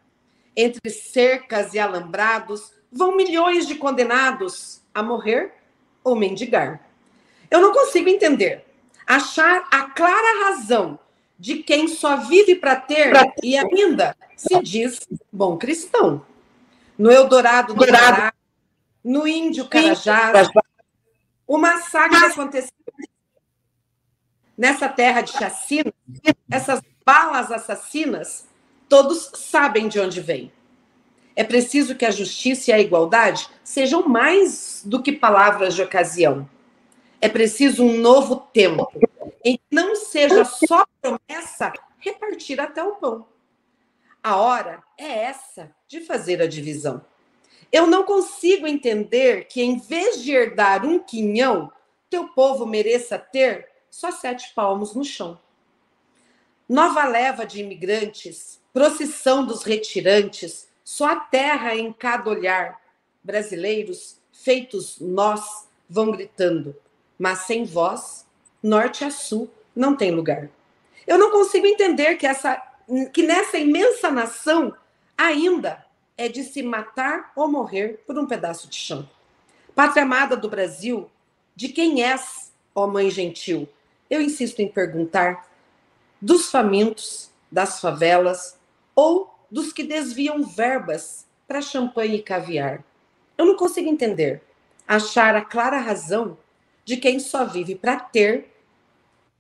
Entre 0.57 0.91
cercas 0.91 1.75
e 1.75 1.79
alambrados, 1.79 2.73
vão 2.91 3.17
milhões 3.17 3.67
de 3.67 3.75
condenados 3.75 4.81
a 4.95 5.03
morrer 5.03 5.53
ou 6.03 6.17
mendigar. 6.17 6.81
Eu 7.51 7.61
não 7.61 7.73
consigo 7.73 8.09
entender, 8.09 8.65
achar 9.07 9.69
a 9.71 9.83
clara 9.83 10.47
razão 10.47 10.99
de 11.39 11.63
quem 11.63 11.89
só 11.89 12.17
vive 12.17 12.55
para 12.55 12.77
ter 12.77 13.13
e 13.43 13.57
ainda 13.57 14.17
se 14.37 14.61
diz 14.63 15.01
bom 15.31 15.59
cristão. 15.59 16.25
No 16.97 17.11
Eldorado 17.11 17.75
do 17.75 17.87
Pará, 17.87 18.33
no 19.03 19.27
Índio 19.27 19.69
Carajás, 19.69 20.49
o 21.47 21.59
massacre 21.59 22.25
aconteceu 22.27 22.71
nessa 24.57 24.89
terra 24.89 25.21
de 25.21 25.33
chacina, 25.33 25.93
essas 26.51 26.81
balas 27.05 27.51
assassinas, 27.51 28.47
todos 28.89 29.31
sabem 29.35 29.89
de 29.89 29.99
onde 29.99 30.21
vêm. 30.21 30.53
É 31.35 31.43
preciso 31.43 31.95
que 31.95 32.05
a 32.05 32.11
justiça 32.11 32.71
e 32.71 32.75
a 32.75 32.79
igualdade 32.79 33.49
sejam 33.65 34.07
mais 34.07 34.83
do 34.85 35.03
que 35.03 35.13
palavras 35.13 35.75
de 35.75 35.83
ocasião. 35.83 36.49
É 37.21 37.29
preciso 37.29 37.85
um 37.85 37.99
novo 37.99 38.37
tempo, 38.53 38.91
em 39.45 39.57
que 39.57 39.63
não 39.71 39.97
seja 39.97 40.45
só 40.45 40.85
promessa 41.01 41.73
repartir 41.99 42.61
até 42.61 42.83
o 42.83 42.97
pão. 42.97 43.27
A 44.23 44.37
hora 44.37 44.83
é 44.99 45.25
essa 45.25 45.75
de 45.89 46.01
fazer 46.01 46.43
a 46.43 46.47
divisão. 46.47 47.03
Eu 47.73 47.87
não 47.87 48.05
consigo 48.05 48.67
entender 48.67 49.47
que, 49.47 49.63
em 49.63 49.79
vez 49.79 50.23
de 50.23 50.33
herdar 50.33 50.85
um 50.85 50.99
quinhão, 50.99 51.73
teu 52.11 52.29
povo 52.29 52.67
mereça 52.67 53.19
ter 53.19 53.72
só 53.93 54.11
sete 54.11 54.55
palmos 54.55 54.95
no 54.95 55.05
chão. 55.05 55.39
Nova 56.67 57.05
leva 57.05 57.45
de 57.45 57.61
imigrantes, 57.61 58.59
procissão 58.73 59.45
dos 59.45 59.65
retirantes, 59.65 60.67
só 60.83 61.11
a 61.11 61.17
terra 61.17 61.77
em 61.77 61.93
cada 61.93 62.31
olhar. 62.31 62.81
Brasileiros, 63.23 64.19
feitos 64.33 64.99
nós, 64.99 65.69
vão 65.89 66.11
gritando, 66.11 66.75
mas 67.19 67.41
sem 67.41 67.65
voz, 67.65 68.27
norte 68.63 69.05
a 69.05 69.11
sul, 69.11 69.51
não 69.77 69.95
tem 69.95 70.11
lugar. 70.11 70.49
Eu 71.07 71.19
não 71.19 71.31
consigo 71.31 71.67
entender 71.67 72.17
que, 72.17 72.27
essa, 72.27 72.61
que 73.13 73.23
nessa 73.23 73.59
imensa 73.59 74.11
nação 74.11 74.75
ainda 75.19 75.85
é 76.17 76.31
de 76.31 76.43
se 76.45 76.63
matar 76.63 77.31
ou 77.37 77.47
morrer 77.47 78.03
por 78.07 78.19
um 78.19 78.27
pedaço 78.27 78.69
de 78.69 78.77
chão. 78.77 79.07
Pátria 79.75 80.05
amada 80.05 80.35
do 80.35 80.49
Brasil, 80.49 81.11
de 81.55 81.69
quem 81.69 82.03
és, 82.03 82.51
ó 82.75 82.87
mãe 82.87 83.11
gentil? 83.11 83.69
Eu 84.13 84.21
insisto 84.21 84.61
em 84.61 84.69
perguntar 84.69 85.49
dos 86.21 86.51
famintos, 86.51 87.31
das 87.51 87.81
favelas 87.81 88.59
ou 88.95 89.35
dos 89.51 89.73
que 89.73 89.83
desviam 89.83 90.45
verbas 90.45 91.27
para 91.49 91.63
champanhe 91.63 92.17
e 92.17 92.23
caviar. 92.23 92.85
Eu 93.39 93.47
não 93.47 93.57
consigo 93.57 93.89
entender, 93.89 94.43
achar 94.87 95.35
a 95.35 95.41
clara 95.41 95.79
razão 95.79 96.37
de 96.85 96.99
quem 96.99 97.19
só 97.19 97.47
vive 97.47 97.75
para 97.75 97.99
ter 97.99 98.55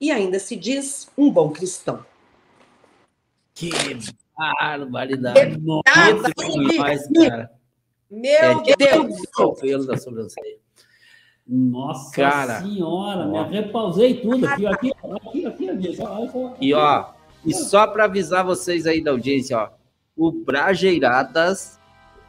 e 0.00 0.10
ainda 0.10 0.38
se 0.38 0.56
diz 0.56 1.06
um 1.18 1.30
bom 1.30 1.50
cristão. 1.50 2.02
Que 3.54 3.70
barbaridade. 4.34 5.38
Pedro 5.38 5.60
Munhoz, 5.60 7.08
cara. 7.28 7.52
Meu 8.10 8.32
É, 8.32 8.76
Deus! 8.78 9.20
Pelo 9.60 9.86
da 9.86 9.98
sobrancelha. 9.98 10.61
Nossa 11.46 12.14
Cara. 12.14 12.62
senhora, 12.62 13.28
Ó. 13.28 13.48
me 13.48 13.56
repausei 13.56 14.20
tudo 14.20 14.46
aqui, 14.46 14.66
aqui, 14.66 14.92
aqui, 14.92 15.46
aqui, 15.46 15.68
aqui. 15.68 15.96
Só, 15.96 16.26
só, 16.28 16.56
E 16.60 16.72
ó, 16.72 17.06
e 17.44 17.52
só 17.52 17.86
para 17.86 18.04
avisar 18.04 18.44
vocês 18.44 18.86
aí 18.86 19.02
da 19.02 19.10
audiência, 19.10 19.58
ó, 19.58 19.70
o 20.16 20.30
Brajeiradas, 20.30 21.80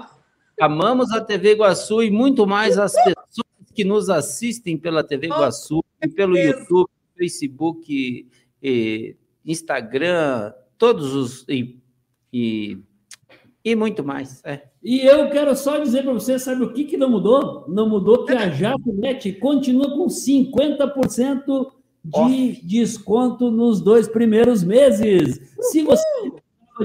Amamos 0.60 1.10
a 1.12 1.22
TV 1.22 1.54
Iguaçu 1.54 2.04
e 2.04 2.12
muito 2.12 2.46
mais 2.46 2.78
as 2.78 2.92
pessoas 2.94 3.48
que 3.74 3.86
nos 3.86 4.10
assistem 4.10 4.78
pela 4.78 5.04
TV 5.04 5.28
Iguaçu, 5.28 5.84
e 6.02 6.08
pelo. 6.08 6.38
YouTube, 6.38 6.90
Facebook, 7.18 8.28
e 8.62 9.16
Instagram, 9.46 10.54
todos 10.78 11.16
os. 11.16 11.46
E, 11.48 11.80
e, 12.34 12.78
e 13.64 13.76
muito 13.76 14.04
mais. 14.04 14.42
É. 14.44 14.62
E 14.84 15.00
eu 15.02 15.30
quero 15.30 15.56
só 15.56 15.78
dizer 15.78 16.04
para 16.04 16.14
você, 16.14 16.40
sabe 16.40 16.64
o 16.64 16.74
que, 16.74 16.86
que 16.86 16.98
não 16.98 17.10
mudou? 17.10 17.66
Não 17.68 17.88
mudou 17.88 18.26
que 18.26 18.34
a 18.34 18.50
JatoNet 18.50 19.34
continua 19.34 19.92
com 19.92 20.08
50% 20.08 21.72
de 22.04 22.60
desconto 22.64 23.52
nos 23.52 23.80
dois 23.80 24.08
primeiros 24.08 24.64
meses. 24.64 25.54
Se 25.60 25.84
você 25.84 26.04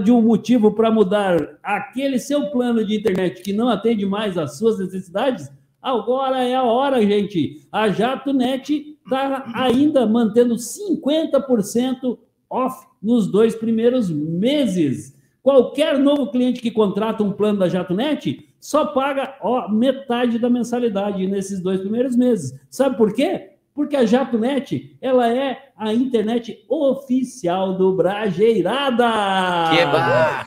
de 0.02 0.12
um 0.12 0.20
motivo 0.20 0.72
para 0.72 0.90
mudar 0.90 1.58
aquele 1.62 2.18
seu 2.18 2.50
plano 2.50 2.84
de 2.84 2.96
internet 2.96 3.42
que 3.42 3.52
não 3.52 3.68
atende 3.68 4.04
mais 4.04 4.36
às 4.36 4.58
suas 4.58 4.78
necessidades, 4.78 5.50
agora 5.80 6.44
é 6.44 6.54
a 6.54 6.64
hora, 6.64 7.00
gente. 7.00 7.66
A 7.72 7.88
JatoNet 7.88 8.98
está 9.04 9.50
ainda 9.54 10.04
mantendo 10.06 10.56
50% 10.56 12.18
off 12.50 12.86
nos 13.02 13.26
dois 13.26 13.54
primeiros 13.54 14.10
meses. 14.10 15.15
Qualquer 15.46 15.96
novo 15.96 16.26
cliente 16.32 16.60
que 16.60 16.72
contrata 16.72 17.22
um 17.22 17.30
plano 17.30 17.60
da 17.60 17.68
JatoNet 17.68 18.48
só 18.58 18.86
paga 18.86 19.36
ó, 19.40 19.68
metade 19.68 20.40
da 20.40 20.50
mensalidade 20.50 21.24
nesses 21.28 21.60
dois 21.60 21.78
primeiros 21.78 22.16
meses. 22.16 22.58
Sabe 22.68 22.96
por 22.96 23.14
quê? 23.14 23.50
porque 23.72 23.94
a 23.94 24.04
JatoNet, 24.04 24.96
ela 25.00 25.32
é 25.32 25.70
a 25.76 25.94
internet 25.94 26.64
oficial 26.68 27.74
do 27.76 27.94
Brajeirada. 27.94 29.04
Que 29.70 29.84
barra! 29.84 30.46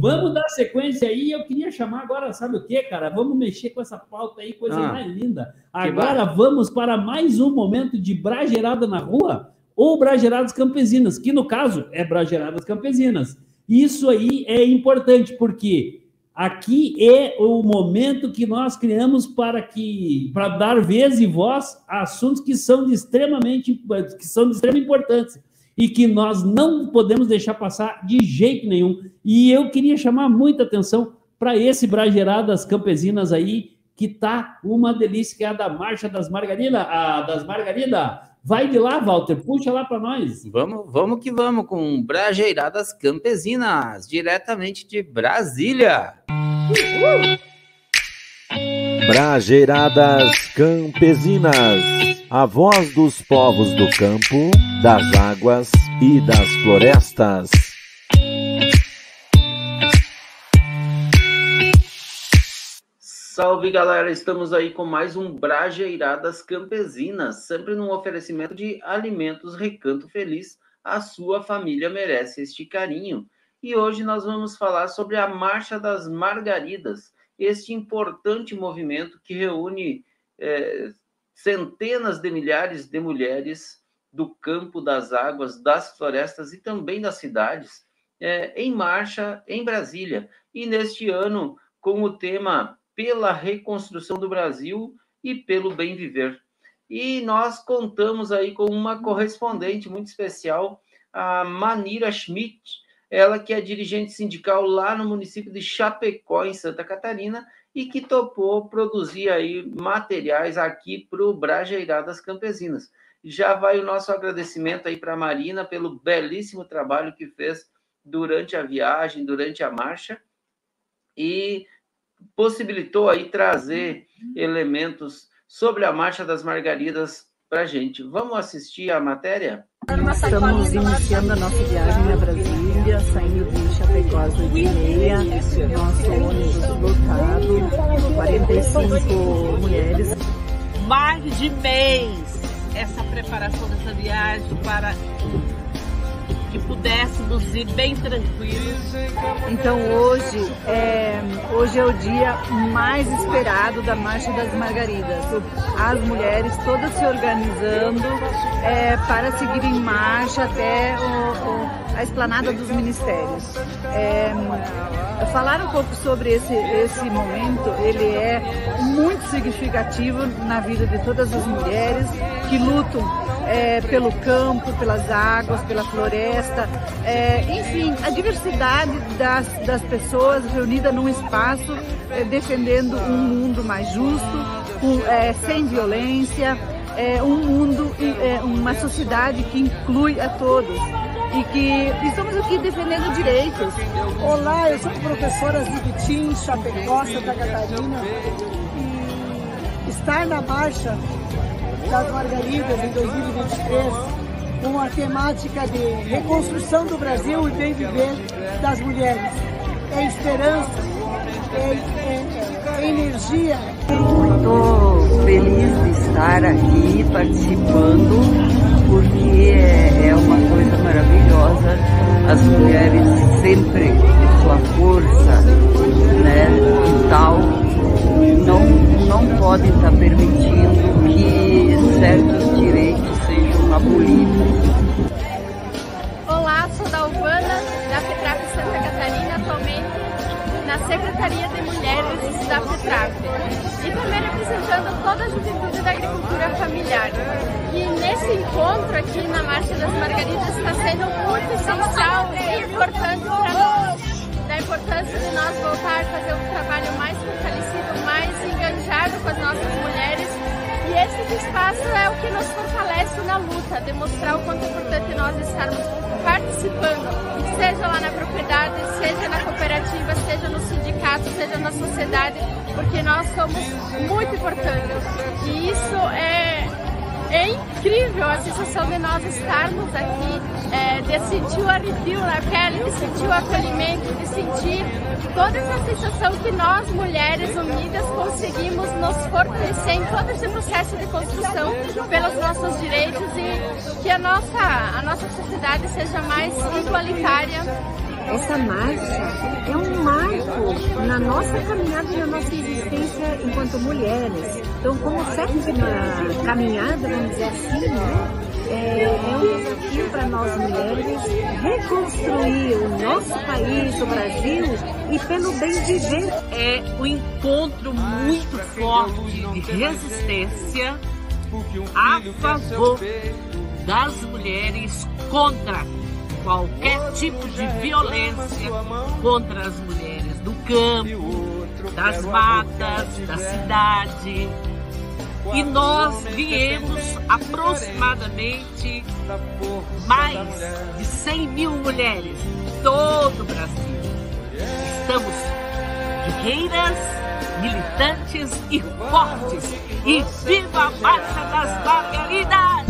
Vamos 0.00 0.34
dar 0.34 0.48
sequência 0.48 1.08
aí. 1.08 1.30
Eu 1.30 1.44
queria 1.44 1.70
chamar 1.70 2.02
agora, 2.02 2.32
sabe 2.32 2.56
o 2.56 2.66
que, 2.66 2.82
cara? 2.84 3.10
Vamos 3.10 3.36
mexer 3.36 3.70
com 3.70 3.80
essa 3.80 3.98
pauta 3.98 4.40
aí, 4.40 4.52
coisa 4.52 4.80
Ah, 4.80 4.92
mais 4.94 5.06
linda. 5.06 5.54
Agora 5.72 6.24
vamos 6.24 6.68
para 6.70 6.96
mais 6.96 7.38
um 7.38 7.54
momento 7.54 7.96
de 7.96 8.14
Brajeirada 8.14 8.84
na 8.84 8.98
rua 8.98 9.52
ou 9.76 9.96
Brajeiradas 9.96 10.52
Campesinas, 10.52 11.20
que 11.20 11.32
no 11.32 11.46
caso 11.46 11.86
é 11.92 12.04
Brajeiradas 12.04 12.64
Campesinas. 12.64 13.36
Isso 13.68 14.08
aí 14.08 14.44
é 14.46 14.64
importante, 14.64 15.34
porque 15.34 16.02
aqui 16.34 16.94
é 16.98 17.36
o 17.38 17.62
momento 17.62 18.32
que 18.32 18.46
nós 18.46 18.76
criamos 18.76 19.26
para 19.26 19.60
que 19.60 20.30
para 20.32 20.48
dar 20.48 20.80
vez 20.80 21.20
e 21.20 21.26
voz 21.26 21.76
a 21.86 22.02
assuntos 22.02 22.40
que 22.40 22.56
são 22.56 22.86
de 22.86 22.94
extremamente 22.94 23.74
que 24.16 24.26
são 24.26 24.48
de 24.48 24.54
extrema 24.54 24.78
importância 24.78 25.42
e 25.76 25.88
que 25.88 26.06
nós 26.08 26.42
não 26.42 26.88
podemos 26.88 27.28
deixar 27.28 27.54
passar 27.54 28.04
de 28.04 28.24
jeito 28.24 28.66
nenhum. 28.66 29.00
E 29.24 29.52
eu 29.52 29.70
queria 29.70 29.96
chamar 29.96 30.28
muita 30.28 30.64
atenção 30.64 31.12
para 31.38 31.56
esse 31.56 31.86
Brajeiradas 31.86 32.64
Campesinas 32.64 33.32
aí, 33.32 33.76
que 33.94 34.08
tá 34.08 34.58
uma 34.64 34.92
delícia, 34.92 35.36
que 35.36 35.44
é 35.44 35.48
a 35.48 35.52
da 35.52 35.68
Marcha 35.68 36.08
das 36.08 36.28
Margaridas, 36.28 36.84
a 36.88 37.22
das 37.22 37.46
Margaridas. 37.46 38.27
Vai 38.44 38.68
de 38.68 38.78
lá, 38.78 38.98
Walter, 38.98 39.36
puxa 39.36 39.72
lá 39.72 39.84
para 39.84 39.98
nós. 39.98 40.44
Vamos, 40.46 40.90
vamos 40.90 41.20
que 41.20 41.30
vamos 41.30 41.66
com 41.66 42.02
Brajeiradas 42.02 42.92
Campesinas, 42.92 44.08
diretamente 44.08 44.86
de 44.86 45.02
Brasília. 45.02 46.14
Brajeiradas 49.06 50.34
Campesinas, 50.54 51.82
a 52.30 52.46
voz 52.46 52.94
dos 52.94 53.20
povos 53.22 53.70
do 53.74 53.88
campo, 53.90 54.50
das 54.82 55.02
águas 55.14 55.70
e 56.00 56.20
das 56.20 56.48
florestas. 56.62 57.50
Salve 63.38 63.70
galera, 63.70 64.10
estamos 64.10 64.52
aí 64.52 64.72
com 64.72 64.84
mais 64.84 65.14
um 65.14 65.32
Brajeiradas 65.32 66.42
Campesinas, 66.42 67.46
sempre 67.46 67.76
num 67.76 67.88
oferecimento 67.88 68.52
de 68.52 68.80
alimentos 68.82 69.54
Recanto 69.54 70.08
Feliz. 70.08 70.58
A 70.82 71.00
sua 71.00 71.40
família 71.40 71.88
merece 71.88 72.42
este 72.42 72.66
carinho. 72.66 73.30
E 73.62 73.76
hoje 73.76 74.02
nós 74.02 74.24
vamos 74.24 74.56
falar 74.56 74.88
sobre 74.88 75.14
a 75.14 75.28
Marcha 75.28 75.78
das 75.78 76.08
Margaridas, 76.08 77.14
este 77.38 77.72
importante 77.72 78.56
movimento 78.56 79.20
que 79.22 79.34
reúne 79.34 80.04
eh, 80.36 80.90
centenas 81.32 82.18
de 82.18 82.32
milhares 82.32 82.88
de 82.88 82.98
mulheres 82.98 83.80
do 84.12 84.34
campo, 84.34 84.80
das 84.80 85.12
águas, 85.12 85.62
das 85.62 85.96
florestas 85.96 86.52
e 86.52 86.60
também 86.60 87.00
das 87.00 87.18
cidades 87.18 87.86
eh, 88.18 88.52
em 88.60 88.74
marcha 88.74 89.44
em 89.46 89.64
Brasília. 89.64 90.28
E 90.52 90.66
neste 90.66 91.08
ano, 91.08 91.56
com 91.80 92.02
o 92.02 92.18
tema 92.18 92.77
pela 92.98 93.32
reconstrução 93.32 94.18
do 94.18 94.28
Brasil 94.28 94.92
e 95.22 95.32
pelo 95.32 95.72
bem 95.72 95.94
viver. 95.94 96.42
E 96.90 97.20
nós 97.20 97.64
contamos 97.64 98.32
aí 98.32 98.50
com 98.52 98.64
uma 98.64 99.00
correspondente 99.00 99.88
muito 99.88 100.08
especial, 100.08 100.82
a 101.12 101.44
Manira 101.44 102.10
Schmidt, 102.10 102.60
ela 103.08 103.38
que 103.38 103.54
é 103.54 103.60
dirigente 103.60 104.10
sindical 104.10 104.66
lá 104.66 104.96
no 104.96 105.04
município 105.04 105.52
de 105.52 105.62
Chapecó, 105.62 106.44
em 106.44 106.52
Santa 106.52 106.82
Catarina, 106.82 107.46
e 107.72 107.86
que 107.86 108.00
topou 108.00 108.68
produzir 108.68 109.30
aí 109.30 109.64
materiais 109.80 110.58
aqui 110.58 111.06
para 111.08 111.22
o 111.22 111.32
Brajeiradas 111.32 112.20
Campesinas. 112.20 112.90
Já 113.22 113.54
vai 113.54 113.78
o 113.78 113.84
nosso 113.84 114.10
agradecimento 114.10 114.88
aí 114.88 114.96
para 114.96 115.12
a 115.12 115.16
Marina 115.16 115.64
pelo 115.64 116.00
belíssimo 116.00 116.64
trabalho 116.64 117.14
que 117.14 117.28
fez 117.28 117.70
durante 118.04 118.56
a 118.56 118.64
viagem, 118.64 119.24
durante 119.24 119.62
a 119.62 119.70
marcha, 119.70 120.20
e 121.16 121.64
possibilitou 122.36 123.08
aí 123.08 123.28
trazer 123.30 124.06
elementos 124.34 125.28
sobre 125.46 125.84
a 125.84 125.92
Marcha 125.92 126.24
das 126.24 126.42
Margaridas 126.42 127.26
para 127.48 127.62
a 127.62 127.66
gente. 127.66 128.02
Vamos 128.02 128.36
assistir 128.36 128.90
a 128.90 129.00
matéria? 129.00 129.64
Estamos 130.12 130.72
iniciando 130.74 131.32
a 131.32 131.36
nossa 131.36 131.64
viagem 131.64 132.12
a 132.12 132.16
Brasília, 132.16 133.00
saindo 133.12 133.50
de 133.50 133.74
Chapecó 133.74 134.18
às 134.18 134.38
8 134.38 134.58
e 134.58 134.68
meia, 134.68 135.18
nosso 135.18 136.12
ônibus 136.12 136.56
lotado, 136.80 138.14
45 138.14 139.60
mulheres. 139.60 140.08
mais 140.86 141.38
de 141.38 141.48
mês 141.48 142.38
essa 142.74 143.02
preparação 143.04 143.68
dessa 143.70 143.92
viagem 143.94 144.56
para 144.62 144.92
que 146.50 146.58
pudéssemos 146.60 147.42
ir 147.54 147.64
bem 147.72 147.94
tranquilos. 147.96 148.94
Então 149.48 149.78
hoje 149.92 150.52
é, 150.66 151.20
hoje 151.52 151.78
é 151.78 151.84
o 151.84 151.92
dia 151.94 152.34
mais 152.72 153.06
esperado 153.20 153.82
da 153.82 153.94
Marcha 153.94 154.30
das 154.32 154.52
Margaridas. 154.54 155.24
As 155.78 156.00
mulheres 156.00 156.52
todas 156.64 156.92
se 156.94 157.04
organizando 157.04 158.02
é, 158.64 158.96
para 159.06 159.32
seguir 159.38 159.64
em 159.64 159.80
marcha 159.80 160.44
até 160.44 160.96
o- 160.98 161.48
o- 161.64 161.70
a 161.96 162.02
esplanada 162.02 162.52
dos 162.52 162.68
ministérios. 162.68 163.56
É, 163.94 164.32
falar 165.32 165.60
um 165.66 165.68
pouco 165.70 165.94
sobre 165.96 166.30
esse, 166.34 166.54
esse 166.54 167.04
momento, 167.10 167.68
ele 167.82 168.04
é 168.14 168.40
muito 168.80 169.28
significativo 169.30 170.24
na 170.46 170.60
vida 170.60 170.86
de 170.86 170.98
todas 171.00 171.32
as 171.34 171.44
mulheres 171.46 172.06
que 172.48 172.56
lutam 172.58 173.27
é, 173.48 173.80
pelo 173.80 174.12
campo, 174.12 174.72
pelas 174.74 175.10
águas, 175.10 175.60
pela 175.62 175.82
floresta, 175.84 176.68
é, 177.04 177.40
enfim, 177.60 177.94
a 178.04 178.10
diversidade 178.10 178.92
das, 179.18 179.46
das 179.66 179.82
pessoas 179.82 180.44
reunidas 180.52 180.94
num 180.94 181.08
espaço 181.08 181.76
é, 182.10 182.24
defendendo 182.24 182.96
um 182.96 183.16
mundo 183.16 183.64
mais 183.64 183.88
justo, 183.92 184.46
com- 184.80 185.00
é, 185.06 185.32
sem 185.46 185.66
violência, 185.66 186.56
é, 186.96 187.22
um 187.22 187.36
mundo, 187.38 187.94
é, 188.00 188.40
uma 188.42 188.74
sociedade 188.74 189.42
que 189.44 189.60
inclui 189.60 190.20
a 190.20 190.28
todos. 190.28 190.76
E 191.30 191.44
que 191.52 191.92
estamos 192.08 192.34
aqui 192.38 192.56
defendendo 192.56 193.12
direitos. 193.14 193.74
Olá, 194.26 194.70
eu 194.70 194.78
sou 194.78 194.90
professora 194.92 195.62
Ziguitim, 195.62 196.34
Chapecó, 196.34 197.04
Santa 197.04 197.34
Catarina. 197.34 198.00
E 199.86 199.90
estar 199.90 200.26
na 200.26 200.40
marcha 200.40 200.96
das 201.90 202.10
Margaridas 202.12 202.84
em 202.84 202.88
2023 202.92 204.18
com 204.62 204.78
a 204.78 204.88
temática 204.90 205.66
de 205.68 205.78
reconstrução 206.08 206.86
do 206.86 206.98
Brasil 206.98 207.48
e 207.48 207.52
bem 207.52 207.72
viver 207.72 208.12
das 208.60 208.80
mulheres. 208.80 209.22
É 209.96 210.06
esperança, 210.06 210.70
é, 211.54 211.58
é- 211.58 212.80
é 212.80 212.88
energia, 212.88 213.56
Muito 213.88 215.24
feliz 215.24 215.82
de 215.82 215.90
estar 216.08 216.44
aqui 216.44 217.06
participando, 217.12 218.86
porque 218.88 219.50
é, 219.50 220.08
é 220.08 220.14
uma 220.14 220.36
coisa 220.48 220.78
maravilhosa. 220.82 221.78
As 222.30 222.42
mulheres 222.42 223.02
sempre 223.40 223.88
com 223.88 224.42
sua 224.42 224.58
força 224.76 225.40
né, 226.22 226.46
vital 227.02 227.38
não, 228.44 228.60
não 229.06 229.38
podem 229.38 229.70
estar 229.70 229.90
permitindo 229.92 230.87
certos 231.98 232.56
direitos 232.56 233.18
sejam 233.26 233.74
abolidos. 233.74 234.68
Olá, 236.28 236.68
sou 236.76 236.88
da 236.90 237.06
Urbana, 237.06 237.40
da 237.90 238.00
FETRAP 238.00 238.40
Santa 238.54 238.78
Catarina, 238.78 239.34
atualmente 239.34 239.98
na 240.64 240.78
Secretaria 240.86 241.48
de 241.48 241.62
Mulheres 241.62 242.46
da 242.46 242.60
FETRAP. 242.60 243.12
E 243.84 243.90
também 243.90 244.20
representando 244.20 245.02
toda 245.02 245.24
a 245.24 245.28
juventude 245.28 245.82
da 245.82 245.90
agricultura 245.90 246.50
familiar. 246.50 247.10
E 247.72 247.86
nesse 248.00 248.32
encontro 248.32 248.96
aqui 248.96 249.26
na 249.26 249.42
Marcha 249.42 249.74
das 249.74 249.92
Margaridas 249.94 250.56
está 250.56 250.74
sendo 250.74 251.04
muito 251.28 251.52
essencial 251.52 252.30
e 252.34 252.62
importante 252.62 253.24
para 253.24 253.52
nós. 253.52 254.00
Da 254.46 254.58
importância 254.58 255.18
de 255.18 255.34
nós 255.34 255.56
voltar 255.58 256.00
a 256.00 256.04
fazer 256.04 256.34
um 256.34 256.48
trabalho 256.52 256.92
mais 256.96 257.18
fortalecido, 257.18 258.04
mais 258.04 258.30
enganjado 258.44 259.20
com 259.20 259.28
as 259.30 259.38
nossas 259.38 259.74
mulheres 259.82 260.17
esse 261.04 261.34
espaço 261.34 261.82
é 261.82 262.08
o 262.10 262.14
que 262.16 262.30
nos 262.30 262.46
fortalece 262.46 263.20
na 263.22 263.36
luta, 263.36 263.80
demonstrar 263.80 264.36
o 264.36 264.40
quanto 264.40 264.64
é 264.64 264.68
importante 264.68 265.14
nós 265.14 265.36
estarmos 265.48 265.78
participando, 266.24 267.56
seja 267.56 267.86
lá 267.86 268.00
na 268.00 268.10
propriedade, 268.10 268.74
seja 268.98 269.28
na 269.28 269.40
cooperativa, 269.40 270.14
seja 270.14 270.48
no 270.48 270.60
sindicato, 270.60 271.24
seja 271.36 271.58
na 271.58 271.72
sociedade, 271.72 272.38
porque 272.74 273.02
nós 273.02 273.26
somos 273.34 273.64
muito 274.08 274.34
importantes. 274.34 275.02
E 275.46 275.70
isso 275.70 275.96
é 276.12 276.77
é 277.30 277.48
incrível 277.50 278.24
a 278.24 278.38
sensação 278.38 278.86
de 278.86 278.98
nós 278.98 279.24
estarmos 279.24 279.94
aqui, 279.94 280.40
é, 280.72 281.00
de 281.02 281.28
sentir 281.28 281.60
o 281.60 281.68
arrepio 281.68 282.20
na 282.20 282.40
pele, 282.40 282.84
de 282.84 282.92
sentir 282.92 283.26
o 283.26 283.32
acolhimento, 283.32 284.14
de 284.14 284.26
sentir 284.26 284.84
toda 285.34 285.58
essa 285.58 285.84
sensação 285.84 286.32
que 286.38 286.50
nós, 286.52 286.88
mulheres 286.90 287.50
unidas, 287.56 288.04
conseguimos 288.06 288.90
nos 288.92 289.16
fortalecer 289.26 289.94
em 289.94 290.04
todo 290.06 290.30
esse 290.30 290.48
processo 290.48 290.96
de 290.96 291.06
construção 291.06 291.72
pelos 292.08 292.34
nossos 292.34 292.80
direitos 292.80 293.28
e 293.36 294.02
que 294.02 294.10
a 294.10 294.18
nossa, 294.18 294.98
a 294.98 295.02
nossa 295.02 295.28
sociedade 295.28 295.88
seja 295.88 296.22
mais 296.22 296.52
igualitária 296.84 297.62
essa 298.34 298.58
marcha 298.58 299.70
é 299.70 299.76
um 299.76 300.02
marco 300.02 301.00
na 301.06 301.18
nossa 301.18 301.60
caminhada 301.60 302.12
e 302.12 302.16
na 302.16 302.26
nossa 302.26 302.54
existência 302.54 303.40
enquanto 303.44 303.78
mulheres. 303.80 304.62
Então, 304.80 304.96
como 304.98 305.24
sétima 305.34 305.86
caminhada, 306.44 307.08
vamos 307.08 307.30
dizer 307.30 307.44
assim, 307.44 307.88
né? 307.88 308.48
é, 308.70 309.02
é 309.02 309.36
um 309.36 309.56
desafio 309.56 310.10
para 310.10 310.26
nós 310.26 310.56
mulheres 310.56 311.22
reconstruir 311.62 312.74
o 312.74 312.98
nosso 312.98 313.46
país, 313.46 314.00
o 314.00 314.06
Brasil, 314.06 314.64
e 315.10 315.18
pelo 315.18 315.52
bem 315.54 315.72
viver. 315.84 316.28
É 316.52 316.82
um 316.98 317.06
encontro 317.06 317.94
muito 317.94 318.58
forte 318.74 319.60
de 319.62 319.72
resistência 319.72 320.98
a 321.94 322.20
favor 322.40 323.00
das 323.86 324.14
mulheres 324.22 325.08
contra 325.30 325.84
qualquer 326.48 327.12
tipo 327.12 327.46
de 327.46 327.66
violência 327.82 328.70
contra 329.20 329.66
as 329.66 329.78
mulheres 329.80 330.40
do 330.40 330.54
campo, 330.64 331.66
das 331.94 332.24
matas, 332.24 333.18
da 333.26 333.36
cidade. 333.36 334.48
E 335.52 335.62
nós 335.62 336.24
viemos 336.34 337.02
aproximadamente 337.28 339.04
mais 340.06 340.38
de 340.96 341.04
100 341.04 341.48
mil 341.48 341.70
mulheres 341.72 342.38
de 342.38 342.82
todo 342.82 343.42
o 343.42 343.44
Brasil. 343.44 344.00
Estamos 345.02 345.34
guerreiras, 346.24 346.96
militantes 347.60 348.50
e 348.70 348.80
fortes. 348.80 349.74
E 350.06 350.22
viva 350.46 350.84
a 350.84 350.90
Marcha 350.92 351.44
das 351.50 351.84
Margaridas! 351.84 352.87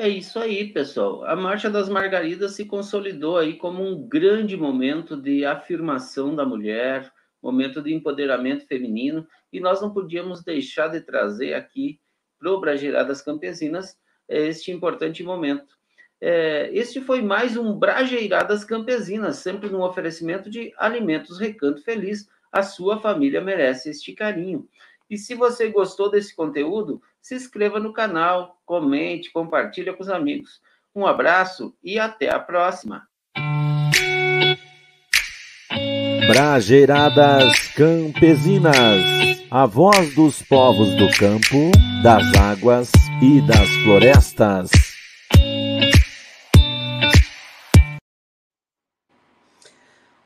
É 0.00 0.08
isso 0.08 0.38
aí, 0.38 0.72
pessoal. 0.72 1.26
A 1.26 1.36
Marcha 1.36 1.68
das 1.68 1.86
Margaridas 1.86 2.52
se 2.54 2.64
consolidou 2.64 3.36
aí 3.36 3.58
como 3.58 3.86
um 3.86 4.08
grande 4.08 4.56
momento 4.56 5.14
de 5.14 5.44
afirmação 5.44 6.34
da 6.34 6.42
mulher, 6.42 7.12
momento 7.42 7.82
de 7.82 7.92
empoderamento 7.92 8.66
feminino, 8.66 9.28
e 9.52 9.60
nós 9.60 9.82
não 9.82 9.92
podíamos 9.92 10.42
deixar 10.42 10.88
de 10.88 11.02
trazer 11.02 11.52
aqui 11.52 12.00
para 12.38 12.50
o 12.50 12.58
Brageiradas 12.58 13.20
Campesinas 13.20 13.94
este 14.26 14.72
importante 14.72 15.22
momento. 15.22 15.76
É, 16.18 16.70
este 16.72 17.02
foi 17.02 17.20
mais 17.20 17.58
um 17.58 17.78
Brageiradas 17.78 18.64
Campesinas, 18.64 19.36
sempre 19.36 19.68
num 19.68 19.82
oferecimento 19.82 20.48
de 20.48 20.72
alimentos 20.78 21.38
Recanto 21.38 21.82
Feliz. 21.82 22.26
A 22.50 22.62
sua 22.62 22.98
família 22.98 23.42
merece 23.42 23.90
este 23.90 24.14
carinho. 24.14 24.66
E 25.10 25.18
se 25.18 25.34
você 25.34 25.68
gostou 25.68 26.10
desse 26.10 26.34
conteúdo, 26.34 27.02
se 27.20 27.34
inscreva 27.34 27.78
no 27.78 27.92
canal, 27.92 28.60
comente, 28.64 29.30
compartilhe 29.32 29.92
com 29.92 30.02
os 30.02 30.08
amigos. 30.08 30.60
Um 30.94 31.06
abraço 31.06 31.74
e 31.82 31.98
até 31.98 32.30
a 32.30 32.38
próxima. 32.38 33.06
Brageiradas 36.26 37.68
Campesinas, 37.74 38.74
a 39.50 39.66
voz 39.66 40.14
dos 40.14 40.42
povos 40.42 40.94
do 40.96 41.08
campo, 41.18 41.70
das 42.02 42.22
águas 42.36 42.90
e 43.22 43.40
das 43.46 43.68
florestas. 43.84 44.70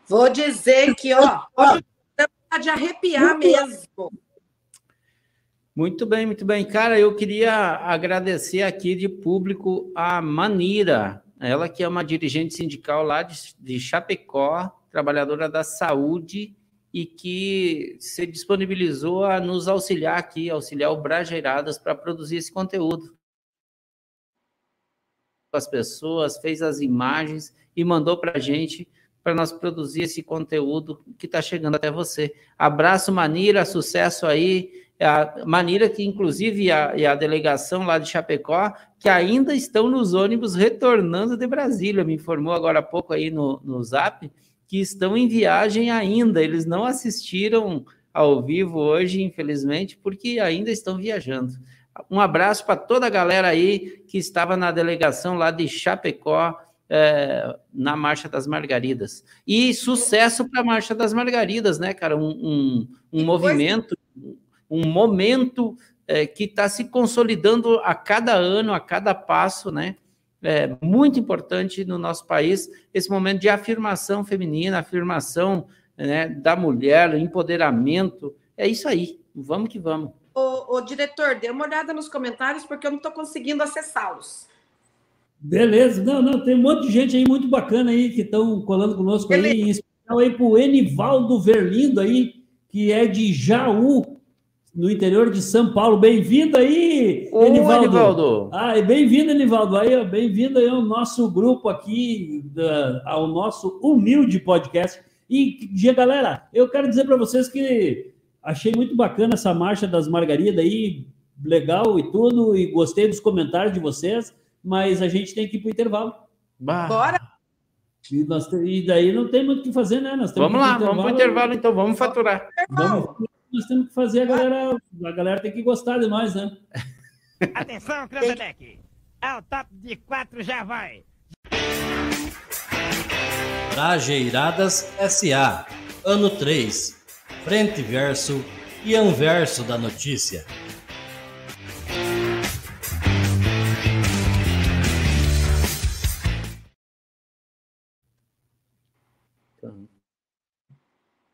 Vou 0.06 0.28
dizer 0.28 0.94
que, 0.94 1.14
ó, 1.14 1.40
hoje 1.56 1.84
de 2.60 2.70
arrepiar 2.70 3.36
mesmo. 3.38 4.12
Muito 5.76 6.06
bem, 6.06 6.24
muito 6.24 6.44
bem. 6.44 6.64
Cara, 6.64 7.00
eu 7.00 7.16
queria 7.16 7.52
agradecer 7.52 8.62
aqui 8.62 8.94
de 8.94 9.08
público 9.08 9.90
a 9.92 10.22
Manira, 10.22 11.24
ela 11.40 11.68
que 11.68 11.82
é 11.82 11.88
uma 11.88 12.04
dirigente 12.04 12.54
sindical 12.54 13.02
lá 13.02 13.24
de, 13.24 13.52
de 13.58 13.80
Chapecó, 13.80 14.70
trabalhadora 14.88 15.48
da 15.48 15.64
saúde 15.64 16.56
e 16.92 17.04
que 17.04 17.96
se 17.98 18.24
disponibilizou 18.24 19.24
a 19.24 19.40
nos 19.40 19.66
auxiliar 19.66 20.16
aqui, 20.16 20.48
auxiliar 20.48 20.92
o 20.92 21.02
Brajeiradas 21.02 21.76
para 21.76 21.92
produzir 21.92 22.36
esse 22.36 22.52
conteúdo. 22.52 23.18
As 25.52 25.66
pessoas, 25.66 26.38
fez 26.38 26.62
as 26.62 26.80
imagens 26.80 27.52
e 27.74 27.84
mandou 27.84 28.16
para 28.16 28.36
a 28.36 28.40
gente 28.40 28.88
para 29.24 29.34
nós 29.34 29.50
produzir 29.50 30.02
esse 30.02 30.22
conteúdo 30.22 31.04
que 31.18 31.26
está 31.26 31.42
chegando 31.42 31.74
até 31.74 31.90
você. 31.90 32.32
Abraço, 32.56 33.10
Manira, 33.10 33.64
sucesso 33.64 34.24
aí 34.24 34.83
a 35.00 35.44
maneira 35.44 35.88
que, 35.88 36.04
inclusive, 36.04 36.70
a, 36.70 36.90
a 36.90 37.14
delegação 37.14 37.84
lá 37.84 37.98
de 37.98 38.08
Chapecó, 38.08 38.72
que 38.98 39.08
ainda 39.08 39.54
estão 39.54 39.88
nos 39.88 40.14
ônibus 40.14 40.54
retornando 40.54 41.36
de 41.36 41.46
Brasília, 41.46 42.04
me 42.04 42.14
informou 42.14 42.52
agora 42.52 42.78
há 42.78 42.82
pouco 42.82 43.12
aí 43.12 43.30
no, 43.30 43.60
no 43.64 43.82
Zap, 43.82 44.30
que 44.66 44.80
estão 44.80 45.16
em 45.16 45.28
viagem 45.28 45.90
ainda, 45.90 46.42
eles 46.42 46.64
não 46.64 46.84
assistiram 46.84 47.84
ao 48.12 48.42
vivo 48.42 48.78
hoje, 48.78 49.22
infelizmente, 49.22 49.96
porque 49.96 50.38
ainda 50.38 50.70
estão 50.70 50.96
viajando. 50.96 51.52
Um 52.10 52.20
abraço 52.20 52.64
para 52.64 52.76
toda 52.76 53.06
a 53.06 53.10
galera 53.10 53.48
aí 53.48 54.02
que 54.08 54.18
estava 54.18 54.56
na 54.56 54.70
delegação 54.70 55.36
lá 55.36 55.50
de 55.50 55.68
Chapecó, 55.68 56.58
é, 56.88 57.56
na 57.72 57.96
Marcha 57.96 58.28
das 58.28 58.46
Margaridas. 58.46 59.24
E 59.46 59.72
sucesso 59.74 60.48
para 60.48 60.60
a 60.60 60.64
Marcha 60.64 60.94
das 60.94 61.12
Margaridas, 61.12 61.78
né, 61.78 61.94
cara? 61.94 62.16
Um, 62.16 62.30
um, 62.30 62.88
um 63.12 63.24
movimento, 63.24 63.96
um 64.70 64.86
momento 64.86 65.76
é, 66.06 66.26
que 66.26 66.44
está 66.44 66.68
se 66.68 66.84
consolidando 66.84 67.78
a 67.80 67.94
cada 67.94 68.34
ano, 68.34 68.72
a 68.72 68.80
cada 68.80 69.14
passo, 69.14 69.70
né? 69.70 69.96
É 70.42 70.76
muito 70.82 71.18
importante 71.18 71.84
no 71.86 71.96
nosso 71.96 72.26
país 72.26 72.68
esse 72.92 73.08
momento 73.08 73.40
de 73.40 73.48
afirmação 73.48 74.22
feminina, 74.22 74.78
afirmação 74.78 75.66
né, 75.96 76.28
da 76.28 76.54
mulher, 76.54 77.14
empoderamento. 77.14 78.34
É 78.54 78.68
isso 78.68 78.86
aí. 78.86 79.18
Vamos 79.34 79.70
que 79.70 79.78
vamos. 79.78 80.10
Ô, 80.34 80.76
ô 80.76 80.80
diretor, 80.82 81.36
dê 81.36 81.48
uma 81.48 81.64
olhada 81.64 81.94
nos 81.94 82.08
comentários 82.08 82.64
porque 82.66 82.86
eu 82.86 82.90
não 82.90 82.98
estou 82.98 83.12
conseguindo 83.12 83.62
acessá-los. 83.62 84.46
Beleza, 85.40 86.02
não, 86.02 86.20
não, 86.22 86.44
tem 86.44 86.54
um 86.54 86.62
monte 86.62 86.86
de 86.86 86.92
gente 86.92 87.16
aí 87.16 87.24
muito 87.26 87.48
bacana 87.48 87.90
aí 87.90 88.10
que 88.10 88.22
estão 88.22 88.62
colando 88.62 88.96
conosco 88.96 89.28
Beleza. 89.28 89.54
aí, 89.54 89.62
em 89.62 89.70
especial 89.70 90.18
aí 90.18 90.30
para 90.30 90.44
o 90.44 90.58
Enivaldo 90.58 91.40
Verlindo 91.40 92.00
aí, 92.00 92.34
que 92.68 92.90
é 92.90 93.06
de 93.06 93.32
Jaú, 93.32 94.13
no 94.74 94.90
interior 94.90 95.30
de 95.30 95.40
São 95.40 95.72
Paulo. 95.72 95.96
Bem-vindo 95.96 96.58
aí, 96.58 97.28
Ô, 97.32 97.44
Enivaldo. 97.44 97.84
Enivaldo. 97.84 98.50
Ah, 98.52 98.80
bem-vindo, 98.82 99.30
Enivaldo. 99.30 99.76
Aí, 99.76 100.04
bem-vindo 100.04 100.58
aí 100.58 100.68
ao 100.68 100.82
nosso 100.82 101.30
grupo 101.30 101.68
aqui, 101.68 102.42
da, 102.46 103.02
ao 103.06 103.28
nosso 103.28 103.78
humilde 103.82 104.40
podcast. 104.40 105.00
E, 105.30 105.70
galera, 105.94 106.48
eu 106.52 106.68
quero 106.68 106.88
dizer 106.88 107.04
para 107.04 107.16
vocês 107.16 107.48
que 107.48 108.12
achei 108.42 108.72
muito 108.74 108.96
bacana 108.96 109.34
essa 109.34 109.54
marcha 109.54 109.86
das 109.86 110.08
Margaridas 110.08 110.64
aí, 110.64 111.06
legal 111.42 111.98
e 111.98 112.10
tudo, 112.10 112.56
e 112.56 112.66
gostei 112.66 113.06
dos 113.06 113.20
comentários 113.20 113.72
de 113.72 113.80
vocês, 113.80 114.34
mas 114.62 115.00
a 115.00 115.08
gente 115.08 115.34
tem 115.34 115.48
que 115.48 115.56
ir 115.56 115.60
para 115.60 115.68
o 115.68 115.72
intervalo. 115.72 116.14
Bah. 116.58 116.88
Bora! 116.88 117.20
E, 118.12 118.22
nós, 118.24 118.52
e 118.52 118.84
daí 118.86 119.12
não 119.12 119.28
tem 119.28 119.46
muito 119.46 119.60
o 119.60 119.62
que 119.62 119.72
fazer, 119.72 120.00
né? 120.00 120.10
vamos 120.36 120.60
lá, 120.60 120.76
vamos 120.76 121.02
para 121.02 121.12
o 121.12 121.14
intervalo 121.14 121.54
então, 121.54 121.74
vamos 121.74 121.96
faturar. 121.96 122.48
Vamos, 122.68 123.16
nós 123.54 123.66
temos 123.66 123.88
que 123.88 123.94
fazer 123.94 124.22
a 124.22 124.24
galera. 124.24 124.76
A 125.04 125.12
galera 125.12 125.40
tem 125.40 125.52
que 125.52 125.62
gostar 125.62 125.98
de 125.98 126.08
nós, 126.08 126.34
né? 126.34 126.50
Atenção, 127.54 128.08
Cranzebeck! 128.08 128.80
Ao 129.22 129.40
top 129.42 129.68
de 129.72 129.96
quatro 129.96 130.42
já 130.42 130.64
vai! 130.64 131.04
Trajeiradas 133.72 134.92
SA, 135.08 135.66
ano 136.04 136.30
3, 136.30 137.04
frente 137.44 137.80
verso 137.82 138.44
e 138.84 138.94
anverso 138.94 139.62
da 139.64 139.78
notícia. 139.78 140.44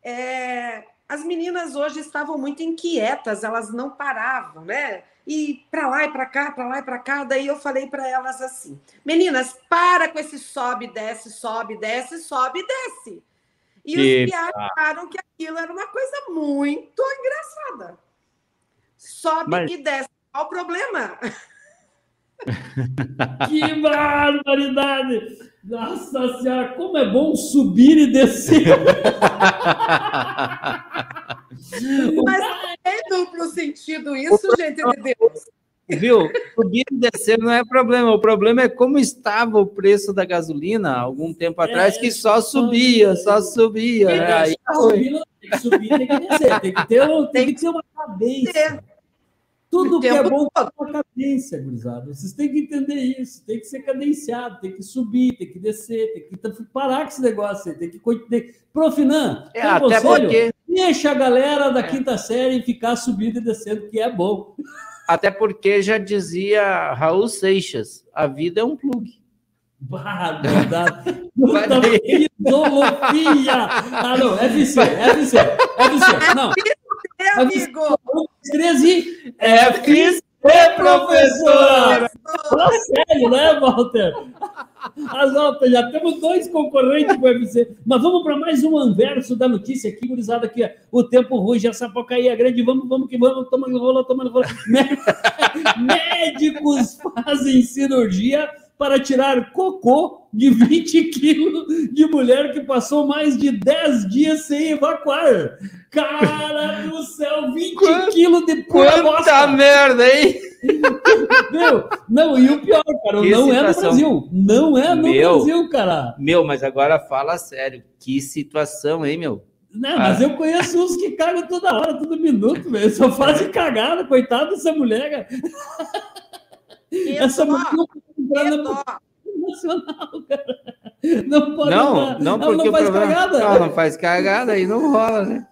É, 0.00 0.84
as 1.08 1.24
meninas 1.24 1.76
hoje 1.76 2.00
estavam 2.00 2.36
muito 2.36 2.62
inquietas, 2.62 3.44
elas 3.44 3.72
não 3.72 3.90
paravam, 3.90 4.64
né? 4.64 5.04
E 5.26 5.66
para 5.70 5.88
lá 5.88 6.04
e 6.04 6.12
para 6.12 6.26
cá, 6.26 6.52
para 6.52 6.68
lá 6.68 6.78
e 6.78 6.82
para 6.82 6.98
cá. 6.98 7.24
Daí 7.24 7.46
eu 7.46 7.56
falei 7.56 7.88
para 7.88 8.08
elas 8.08 8.40
assim: 8.40 8.80
meninas, 9.04 9.56
para 9.68 10.08
com 10.08 10.18
esse 10.18 10.38
sobe, 10.38 10.88
desce, 10.88 11.30
sobe, 11.30 11.76
desce, 11.78 12.18
sobe, 12.18 12.64
desce. 12.66 13.22
E 13.84 13.96
os 13.96 14.30
piados 14.30 14.62
acharam 14.62 15.08
que 15.08 15.18
aquilo 15.18 15.58
era 15.58 15.72
uma 15.72 15.86
coisa 15.86 16.24
muito 16.28 17.02
engraçada. 17.20 17.98
Sobe 18.96 19.50
Mas... 19.50 19.70
e 19.70 19.76
desce. 19.78 20.08
Qual 20.32 20.46
o 20.46 20.48
problema? 20.48 21.18
que 23.48 23.80
barbaridade! 23.80 25.38
Nossa 25.64 26.38
senhora, 26.38 26.68
como 26.74 26.96
é 26.96 27.10
bom 27.10 27.34
subir 27.34 27.98
e 27.98 28.12
descer! 28.12 28.66
Mas 32.24 32.44
tem 32.82 33.00
duplo 33.08 33.46
sentido 33.46 34.14
isso, 34.14 34.48
gente 34.56 34.76
de 34.76 35.02
Deus. 35.02 35.46
Viu? 35.88 36.28
Subir 36.54 36.84
e 36.90 36.96
descer 36.96 37.38
não 37.38 37.52
é 37.52 37.64
problema. 37.64 38.12
O 38.12 38.20
problema 38.20 38.62
é 38.62 38.68
como 38.68 38.98
estava 38.98 39.58
o 39.58 39.66
preço 39.66 40.12
da 40.12 40.24
gasolina 40.24 40.96
algum 40.96 41.32
tempo 41.32 41.60
atrás, 41.60 41.96
é, 41.96 42.00
que 42.00 42.10
só 42.10 42.40
subia, 42.40 43.14
só 43.16 43.40
subia. 43.40 44.08
Né? 44.08 44.32
Aí, 44.32 44.56
tem 45.40 45.50
que 45.50 45.58
subir, 45.58 45.88
tem 45.88 46.06
que 46.06 46.18
descer. 46.18 46.60
Tem 46.60 46.74
que 46.74 46.86
ter, 46.88 47.28
tem 47.32 47.46
que 47.46 47.60
ter 47.60 47.68
uma 47.68 47.84
cabeça. 47.96 48.82
Tudo 49.76 50.00
que 50.00 50.08
é 50.08 50.22
bom 50.22 50.48
tem 50.54 50.68
uma 50.78 50.92
cadência, 50.92 51.60
gurizada. 51.60 52.14
Vocês 52.14 52.32
têm 52.32 52.50
que 52.50 52.60
entender 52.60 52.94
isso. 52.94 53.44
Tem 53.44 53.58
que 53.58 53.66
ser 53.66 53.80
cadenciado, 53.80 54.60
tem 54.60 54.72
que 54.72 54.82
subir, 54.82 55.36
tem 55.36 55.52
que 55.52 55.58
descer, 55.58 56.12
tem 56.14 56.28
que 56.28 56.64
parar 56.72 57.02
com 57.02 57.08
esse 57.08 57.22
negócio 57.22 57.70
aí. 57.70 57.78
Tem 57.78 57.90
que. 57.90 58.00
Tem... 58.28 58.54
Profinan, 58.72 59.48
é, 59.54 59.62
até 59.62 60.00
conselho? 60.00 60.28
porque... 60.28 60.52
deixa 60.68 61.10
a 61.10 61.14
galera 61.14 61.70
da 61.70 61.80
é. 61.80 61.82
quinta 61.82 62.18
série 62.18 62.62
ficar 62.62 62.96
subindo 62.96 63.38
e 63.38 63.44
descendo, 63.44 63.88
que 63.88 63.98
é 63.98 64.10
bom. 64.10 64.54
Até 65.08 65.30
porque 65.30 65.80
já 65.82 65.98
dizia 65.98 66.92
Raul 66.92 67.28
Seixas: 67.28 68.04
a 68.12 68.26
vida 68.26 68.60
é 68.60 68.64
um 68.64 68.76
plug. 68.76 69.20
Bah, 69.78 70.40
verdade. 70.42 71.30
Puta 71.36 71.80
filosofia! 72.36 73.68
Ah, 73.92 74.16
não, 74.18 74.38
FC, 74.38 74.80
FC, 74.80 75.38
FC. 75.38 76.34
Não. 76.34 76.50
É, 77.18 77.40
amigo! 77.40 77.80
13 78.50 79.34
Fs 79.38 80.22
e 80.44 80.70
professora! 80.76 82.10
Fala 82.48 82.70
sério, 82.80 83.30
né, 83.30 83.60
Walter? 83.60 84.12
As 85.10 85.34
altas, 85.34 85.70
já 85.70 85.90
temos 85.90 86.20
dois 86.20 86.48
concorrentes 86.48 87.16
para 87.16 87.32
o 87.32 87.34
UFC. 87.34 87.76
Mas 87.84 88.02
vamos 88.02 88.22
para 88.22 88.36
mais 88.36 88.62
um 88.62 88.78
anverso 88.78 89.34
da 89.34 89.48
notícia 89.48 89.90
aqui, 89.90 90.06
gurizada, 90.06 90.48
que 90.48 90.68
o 90.92 91.02
tempo 91.02 91.36
ruge, 91.38 91.66
a 91.66 91.72
sapocaí 91.72 92.28
é 92.28 92.36
grande, 92.36 92.62
vamos, 92.62 92.88
vamos 92.88 93.08
que 93.08 93.18
vamos, 93.18 93.48
tomando 93.50 93.78
rola, 93.78 94.04
tomando 94.04 94.30
rola. 94.30 94.46
Médicos 95.78 96.98
fazem 97.24 97.62
cirurgia 97.62 98.48
para 98.78 99.00
tirar 99.00 99.52
cocô 99.52 100.28
de 100.32 100.50
20 100.50 101.04
quilos 101.04 101.66
de 101.92 102.06
mulher 102.06 102.52
que 102.52 102.60
passou 102.60 103.06
mais 103.06 103.36
de 103.36 103.50
10 103.50 104.08
dias 104.08 104.42
sem 104.42 104.72
evacuar. 104.72 105.58
Cara 105.90 106.82
do 106.82 107.02
céu, 107.04 107.52
20 107.52 107.74
Quanto, 107.74 108.12
quilos 108.12 108.44
de 108.44 108.56
pura 108.64 109.02
Quanta 109.02 109.46
merda, 109.46 110.06
hein? 110.06 110.38
Meu, 111.50 111.88
não, 112.08 112.38
e 112.38 112.50
o 112.50 112.60
pior, 112.60 112.82
cara, 112.84 113.22
que 113.22 113.30
não 113.30 113.46
situação. 113.46 113.54
é 113.54 113.62
no 113.62 113.80
Brasil. 113.80 114.28
Não 114.32 114.78
é 114.78 114.94
no 114.94 115.02
meu, 115.02 115.36
Brasil, 115.36 115.68
cara. 115.70 116.14
Meu, 116.18 116.44
mas 116.44 116.62
agora 116.62 116.98
fala 116.98 117.38
sério. 117.38 117.82
Que 117.98 118.20
situação, 118.20 119.06
hein, 119.06 119.16
meu? 119.16 119.44
Não, 119.72 119.94
ah. 119.94 119.98
mas 119.98 120.20
eu 120.20 120.34
conheço 120.36 120.82
uns 120.82 120.96
que 120.96 121.12
cagam 121.12 121.46
toda 121.46 121.74
hora, 121.74 121.94
todo 121.94 122.18
minuto, 122.18 122.68
velho. 122.70 122.90
Só 122.90 123.10
fazem 123.12 123.50
cagada, 123.50 124.04
coitado 124.04 124.50
dessa 124.50 124.72
mulher, 124.72 125.10
cara. 125.10 125.28
Essa 127.18 127.44
mulher 127.44 127.72
não 127.72 127.86
nacional, 128.28 130.22
cara. 130.28 130.56
Não 131.26 131.54
pode 131.54 131.70
Não, 131.70 132.18
não, 132.18 132.38
porque 132.38 132.64
não 132.64 132.72
faz 132.72 132.90
problema... 132.90 133.14
cagada. 133.14 133.38
Ela 133.38 133.58
não 133.58 133.72
faz 133.72 133.96
cagada 133.96 134.52
aí 134.52 134.66
não 134.66 134.92
rola, 134.92 135.24
né? 135.24 135.46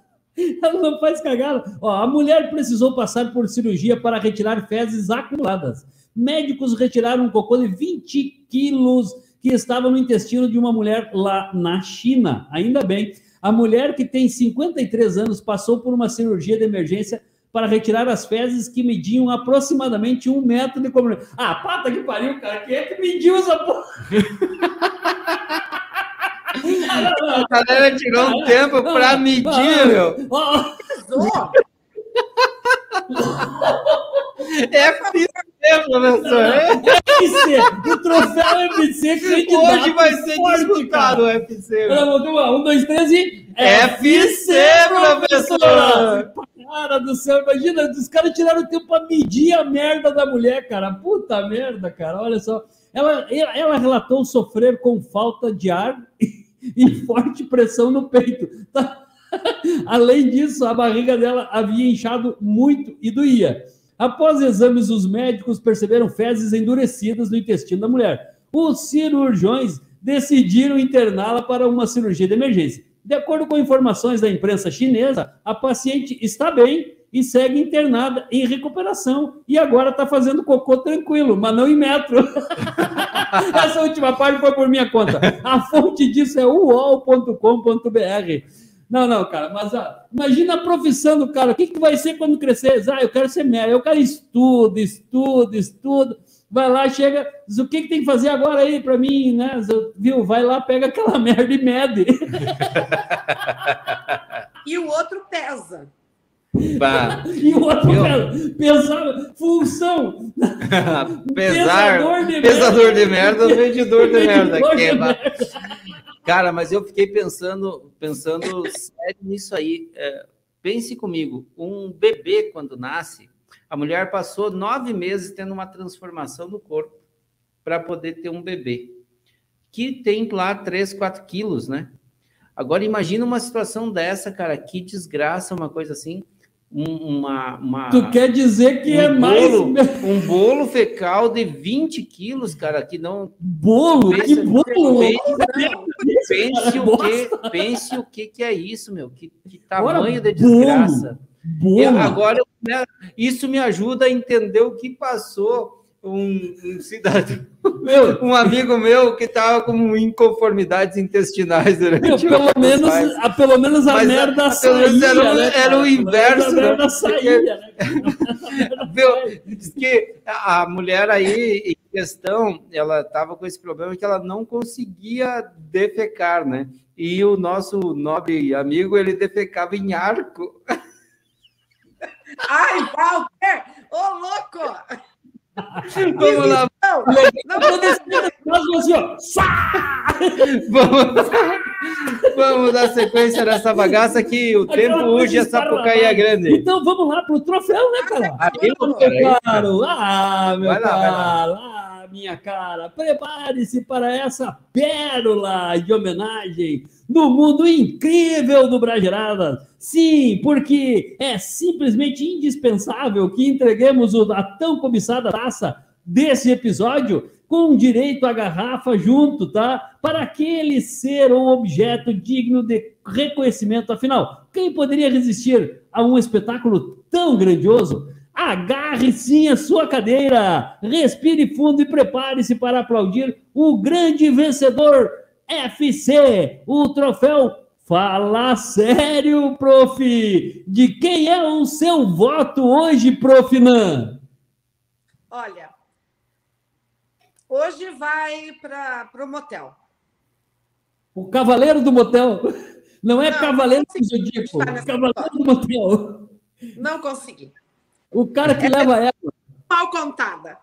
Ela 0.63 0.81
não 0.81 0.99
faz 0.99 1.21
cagada. 1.21 1.63
Ó, 1.81 1.91
a 1.91 2.07
mulher 2.07 2.51
precisou 2.51 2.95
passar 2.95 3.33
por 3.33 3.49
cirurgia 3.49 4.01
para 4.01 4.19
retirar 4.19 4.67
fezes 4.67 5.11
acumuladas. 5.11 5.87
médicos 6.15 6.79
retiraram 6.79 7.25
um 7.25 7.31
cocô 7.31 7.57
de 7.57 7.69
20 7.69 8.47
quilos 8.49 9.13
que 9.41 9.53
estava 9.53 9.91
no 9.91 9.97
intestino 9.97 10.51
de 10.51 10.59
uma 10.59 10.73
mulher 10.73 11.11
lá 11.13 11.53
na 11.55 11.81
China. 11.83 12.49
Ainda 12.51 12.83
bem. 12.83 13.13
A 13.41 13.53
mulher 13.53 13.95
que 13.95 14.05
tem 14.05 14.29
53 14.29 15.19
anos 15.19 15.41
passou 15.41 15.81
por 15.81 15.93
uma 15.93 16.09
cirurgia 16.09 16.57
de 16.57 16.65
emergência 16.65 17.23
para 17.55 17.67
retirar 17.69 18.09
as 18.09 18.27
fezes 18.27 18.69
que 18.69 18.83
mediam 18.83 19.31
aproximadamente 19.31 20.29
um 20.29 20.45
metro 20.45 20.83
de 20.83 20.91
comprimento. 20.91 21.29
Ah, 21.39 21.55
pata 21.55 21.89
que 21.89 22.03
pariu, 22.03 22.41
cara. 22.41 22.63
Quem 22.63 22.75
é 22.75 22.83
que 22.83 23.01
mediu 23.01 23.37
essa 23.37 23.57
porra? 23.61 23.85
A 27.51 27.65
galera 27.65 27.97
tirou 27.97 28.29
um 28.29 28.45
tempo 28.45 28.81
pra 28.83 29.17
medir, 29.17 29.87
meu. 29.87 30.17
FC, 34.71 35.27
professor. 35.87 36.43
FC, 36.43 37.61
o 37.91 38.03
troféu 38.03 38.59
FC 38.73 39.21
candidato. 39.21 39.65
Hoje 39.65 39.91
vai 39.91 40.13
ser 40.15 40.37
forte, 40.37 40.59
disputado 40.59 41.23
o. 41.23 41.29
FC. 41.29 41.89
Vamos. 41.89 42.23
Um, 42.23 42.65
dois, 42.65 42.85
três 42.85 43.11
e. 43.11 43.49
FC, 43.57 44.55
professor. 44.89 46.33
Cara 46.65 46.99
do 46.99 47.15
céu, 47.15 47.43
imagina, 47.43 47.91
os 47.91 48.09
caras 48.09 48.33
tiraram 48.33 48.67
tempo 48.67 48.87
pra 48.87 49.07
medir 49.07 49.53
a 49.53 49.65
merda 49.65 50.13
da 50.13 50.27
mulher, 50.27 50.67
cara. 50.69 50.93
Puta 50.95 51.47
merda, 51.49 51.91
cara. 51.91 52.21
Olha 52.21 52.41
só. 52.41 52.65
Ela, 52.93 53.27
ela, 53.31 53.59
ela 53.59 53.79
relatou 53.79 54.25
sofrer 54.25 54.81
com 54.81 55.01
falta 55.01 55.53
de 55.53 55.71
ar 55.71 56.01
e 56.63 57.05
forte 57.05 57.45
pressão 57.45 57.91
no 57.91 58.09
peito. 58.09 58.49
Tá? 58.73 59.05
Além 59.87 60.31
disso, 60.31 60.65
a 60.65 60.75
barriga 60.75 61.17
dela 61.17 61.49
havia 61.51 61.91
inchado 61.91 62.37
muito 62.41 62.97
e 63.01 63.11
doía. 63.11 63.65
Após 63.99 64.41
exames, 64.41 64.91
os 64.91 65.09
médicos 65.09 65.61
perceberam 65.61 66.09
fezes 66.09 66.53
endurecidas 66.53 67.31
no 67.31 67.37
intestino 67.37 67.81
da 67.81 67.89
mulher. 67.89 68.37
Os 68.53 68.89
cirurgiões 68.91 69.81
decidiram 70.03 70.79
interná-la 70.79 71.43
para 71.43 71.69
uma 71.69 71.87
cirurgia 71.87 72.29
de 72.29 72.35
emergência. 72.35 72.85
De 73.05 73.15
acordo 73.15 73.47
com 73.47 73.59
informações 73.59 74.21
da 74.21 74.31
imprensa 74.31 74.71
chinesa, 74.71 75.33
a 75.45 75.55
paciente 75.55 76.19
está 76.21 76.51
bem 76.51 76.95
e 77.13 77.23
segue 77.23 77.61
internada 77.61 78.27
em 78.31 78.47
recuperação 78.47 79.41
e 79.47 79.57
agora 79.57 79.91
está 79.91 80.05
fazendo 80.07 80.43
cocô 80.43 80.79
tranquilo, 80.79 81.37
mas 81.37 81.55
não 81.55 81.69
em 81.69 81.77
metro. 81.77 82.19
Essa 83.55 83.83
última 83.83 84.15
parte 84.15 84.41
foi 84.41 84.53
por 84.53 84.69
minha 84.69 84.91
conta. 84.91 85.21
A 85.45 85.61
fonte 85.61 86.11
disso 86.11 86.41
é 86.41 86.47
uol.com.br. 86.47 87.39
Não, 88.91 89.07
não, 89.09 89.25
cara, 89.29 89.49
mas 89.49 89.73
ó, 89.75 89.97
imagina 90.13 90.55
a 90.55 90.59
profissão 90.63 91.19
do 91.19 91.33
cara. 91.33 91.53
O 91.53 91.55
que, 91.55 91.67
que 91.67 91.81
vai 91.81 91.97
ser 91.97 92.15
quando 92.15 92.39
crescer? 92.39 92.85
Ah, 92.91 92.99
eu 93.03 93.09
quero 93.09 93.29
ser 93.29 93.43
médico. 93.45 93.79
O 93.79 93.83
cara 93.83 93.97
estuda, 93.99 94.79
estuda, 94.81 95.57
estuda. 95.57 96.19
Vai 96.51 96.69
lá, 96.71 96.89
chega, 96.89 97.27
diz, 97.49 97.59
o 97.59 97.67
que, 97.67 97.83
que 97.83 97.89
tem 97.89 98.01
que 98.01 98.05
fazer 98.07 98.29
agora 98.29 98.61
aí 98.61 98.81
para 98.81 98.97
mim, 98.97 99.35
né? 99.37 99.61
Viu? 99.97 100.25
Vai 100.25 100.43
lá, 100.45 100.61
pega 100.61 100.87
aquela 100.87 101.19
merda 101.21 101.53
e 101.53 101.59
mede. 101.65 102.07
E 104.67 104.79
o 104.79 104.87
outro 104.89 105.23
pesa. 105.31 105.89
Bah. 106.79 107.23
E 107.35 107.53
o 107.53 107.65
outro 107.65 107.93
Eu- 107.93 108.03
pesa- 108.31 108.55
pensava, 108.57 109.35
função. 109.37 110.33
Pesar, 111.35 111.99
Pesador 111.99 112.27
de 112.27 112.41
pesador 112.41 112.85
merda. 112.95 113.01
de 113.01 113.07
merda, 113.07 113.47
medidor 113.49 114.07
de 114.07 114.13
merda. 114.27 114.61
Que 114.63 114.77
de 114.77 114.95
ba- 114.97 115.19
Cara, 116.25 116.51
mas 116.51 116.73
eu 116.73 116.83
fiquei 116.83 117.07
pensando, 117.07 117.93
pensando 118.01 118.65
sério 118.71 119.21
nisso 119.21 119.55
aí. 119.55 119.91
É, 119.95 120.27
pense 120.63 120.97
comigo, 120.97 121.47
um 121.57 121.93
bebê 121.93 122.45
quando 122.45 122.79
nasce, 122.79 123.29
a 123.69 123.77
mulher 123.77 124.11
passou 124.11 124.51
nove 124.51 124.95
meses 124.95 125.33
tendo 125.33 125.53
uma 125.53 125.67
transformação 125.67 126.49
no 126.49 126.59
corpo 126.59 126.99
para 127.63 127.79
poder 127.79 128.23
ter 128.23 128.31
um 128.31 128.43
bebê, 128.43 128.91
que 129.71 130.03
tem 130.03 130.27
lá 130.31 130.55
3, 130.55 130.95
4 130.95 131.25
quilos, 131.27 131.69
né? 131.69 131.93
Agora 132.57 132.85
imagina 132.85 133.25
uma 133.25 133.41
situação 133.41 133.91
dessa, 133.91 134.33
cara, 134.33 134.57
que 134.57 134.81
desgraça, 134.81 135.55
uma 135.55 135.69
coisa 135.69 135.93
assim, 135.93 136.25
uma, 136.77 137.57
uma 137.59 137.91
Tu 137.91 138.11
quer 138.11 138.33
dizer 138.33 138.83
que 138.83 138.93
é 138.97 139.09
mais. 139.09 139.49
bolo, 139.49 139.75
um 140.03 140.21
bolo 140.27 140.67
fecal 140.67 141.29
de 141.29 141.45
20 141.45 142.03
quilos, 142.03 142.53
cara, 142.55 142.83
que 142.85 142.99
não. 142.99 143.33
Bolo? 143.39 144.11
Que 144.13 144.35
bolo? 144.43 144.65
Pense, 145.01 146.27
pense 146.29 146.79
o 146.79 146.97
que, 146.97 147.51
pense 147.51 147.99
o 147.99 148.05
que, 148.05 148.27
que 148.27 148.43
é 148.43 148.53
isso, 148.53 148.93
meu. 148.93 149.09
Que, 149.11 149.31
que 149.49 149.59
tamanho 149.59 150.21
de 150.21 150.35
bolo, 150.35 150.57
desgraça. 150.57 151.19
bolo. 151.45 151.81
Eu- 151.81 151.99
agora, 151.99 152.43
né, 152.67 152.85
isso 153.17 153.47
me 153.49 153.59
ajuda 153.59 154.07
a 154.07 154.11
entender 154.11 154.61
o 154.63 154.75
que 154.75 154.91
passou 154.91 155.84
um, 156.05 156.55
um 156.65 156.81
cidadão, 156.81 157.47
um 158.23 158.35
amigo 158.35 158.77
meu 158.77 159.17
que 159.17 159.25
estava 159.25 159.63
com 159.63 159.97
inconformidades 159.97 160.99
intestinais 160.99 161.79
durante 161.79 162.03
Meu, 162.09 162.19
pelo 162.19 162.53
menos, 162.61 162.91
a, 163.19 163.31
pelo 163.31 163.59
menos 163.59 163.87
a 163.87 163.95
mas 163.95 164.07
merda 164.09 164.47
a- 164.47 164.51
saía, 164.51 165.07
era, 165.07 165.31
o- 165.33 165.35
né, 165.35 165.53
era 165.55 165.79
o 165.79 165.87
inverso. 165.87 166.49
A 166.51 166.53
né? 166.53 166.63
merda 166.63 166.89
saía, 166.91 167.41
né? 167.43 167.61
Diz 169.47 169.73
que 169.73 170.17
a 170.27 170.69
mulher 170.69 171.09
aí 171.11 171.63
em 171.67 171.77
questão, 171.91 172.63
ela 172.71 173.01
estava 173.01 173.35
com 173.35 173.47
esse 173.47 173.59
problema 173.61 173.97
que 173.97 174.05
ela 174.05 174.19
não 174.19 174.45
conseguia 174.45 175.43
defecar, 175.59 176.47
né? 176.47 176.69
E 176.97 177.25
o 177.25 177.37
nosso 177.37 177.79
nobre 177.95 178.55
amigo, 178.55 178.97
ele 178.97 179.15
defecava 179.15 179.75
em 179.75 179.95
arco. 179.95 180.63
Ai, 182.49 182.81
Walter! 182.95 183.65
Ô, 183.91 184.19
louco! 184.19 184.77
Vamos 185.93 186.47
lá. 186.49 186.69
Não, 187.47 187.61
não, 187.61 188.79
assim, 188.79 188.93
ó! 188.93 189.17
Vamos, 190.71 191.31
vamos 192.37 192.73
dar 192.73 192.89
sequência 192.89 193.45
nessa 193.45 193.75
bagaça 193.75 194.23
que 194.23 194.57
o 194.57 194.67
tempo 194.67 194.99
hoje 194.99 195.39
essa 195.39 195.51
Sapucaí 195.51 196.01
é 196.01 196.15
grande. 196.15 196.57
Então 196.57 196.83
vamos 196.85 197.09
lá 197.09 197.23
pro 197.23 197.41
troféu, 197.41 197.91
né, 197.93 198.03
cara? 198.09 198.37
Meu 198.63 198.75
aí, 199.01 199.41
caro. 199.45 199.83
Ah, 199.85 200.57
meu 200.59 200.71
Vai 200.71 200.81
lá, 200.81 200.97
vai 200.97 201.11
lá. 201.11 201.94
Minha 202.15 202.37
cara. 202.37 202.89
Prepare-se 202.89 203.85
para 203.85 204.15
essa 204.17 204.57
pérola 204.73 205.77
de 205.79 205.93
homenagem 205.93 206.85
no 207.09 207.29
mundo 207.29 207.67
incrível 207.67 208.71
do 208.71 208.79
Brageradas. 208.79 209.59
Sim, 209.77 210.39
porque 210.41 211.17
é 211.19 211.37
simplesmente 211.39 212.25
indispensável 212.25 213.29
que 213.31 213.49
entreguemos 213.49 214.15
a 214.31 214.45
tão 214.45 214.79
cobiçada 214.79 215.33
taça 215.33 215.77
desse 216.07 216.53
episódio 216.53 217.29
com 217.49 217.77
direito 217.77 218.25
à 218.25 218.33
garrafa 218.33 218.97
junto, 218.97 219.51
tá? 219.51 219.97
Para 220.01 220.23
aquele 220.23 220.81
ser 220.81 221.33
ou 221.33 221.49
objeto 221.49 222.15
digno 222.15 222.63
de 222.63 222.93
reconhecimento. 223.05 223.93
Afinal, 223.93 224.47
quem 224.53 224.73
poderia 224.73 225.11
resistir 225.11 225.81
a 225.93 226.01
um 226.03 226.17
espetáculo 226.17 227.05
tão 227.11 227.37
grandioso? 227.37 228.09
Agarre 228.35 229.13
sim 229.13 229.49
a 229.49 229.57
sua 229.57 229.87
cadeira, 229.87 230.77
respire 230.83 231.55
fundo 231.55 231.83
e 231.83 231.87
prepare-se 231.87 232.57
para 232.57 232.81
aplaudir 232.81 233.43
o 233.55 233.81
grande 233.81 234.29
vencedor 234.29 235.09
FC, 235.49 236.63
o 236.67 236.89
troféu 236.89 237.65
Fala 237.87 238.57
sério, 238.57 239.59
prof! 239.59 239.99
De 240.67 240.89
quem 240.99 241.29
é 241.29 241.47
o 241.47 241.67
seu 241.67 242.09
voto 242.09 242.63
hoje, 242.63 243.13
prof. 243.13 243.61
Nan? 243.61 244.23
Olha, 245.31 245.69
hoje 247.47 247.91
vai 247.91 248.53
para 248.63 249.11
o 249.23 249.29
motel. 249.29 249.75
O 251.15 251.29
cavaleiro 251.29 251.83
do 251.83 251.93
motel. 251.93 252.41
Não 253.03 253.23
é 253.23 253.31
Não, 253.31 253.39
cavaleiro 253.39 253.85
do 253.85 254.03
zodíaco, 254.03 254.59
cavaleiro 254.87 255.31
do 255.33 255.45
motel. 255.45 256.31
Não 256.79 257.03
consegui. 257.03 257.53
O 258.15 258.29
cara 258.29 258.55
que 258.55 258.69
leva 258.69 258.97
ela. 258.97 259.13
Mal 259.69 259.91
contada. 259.91 260.59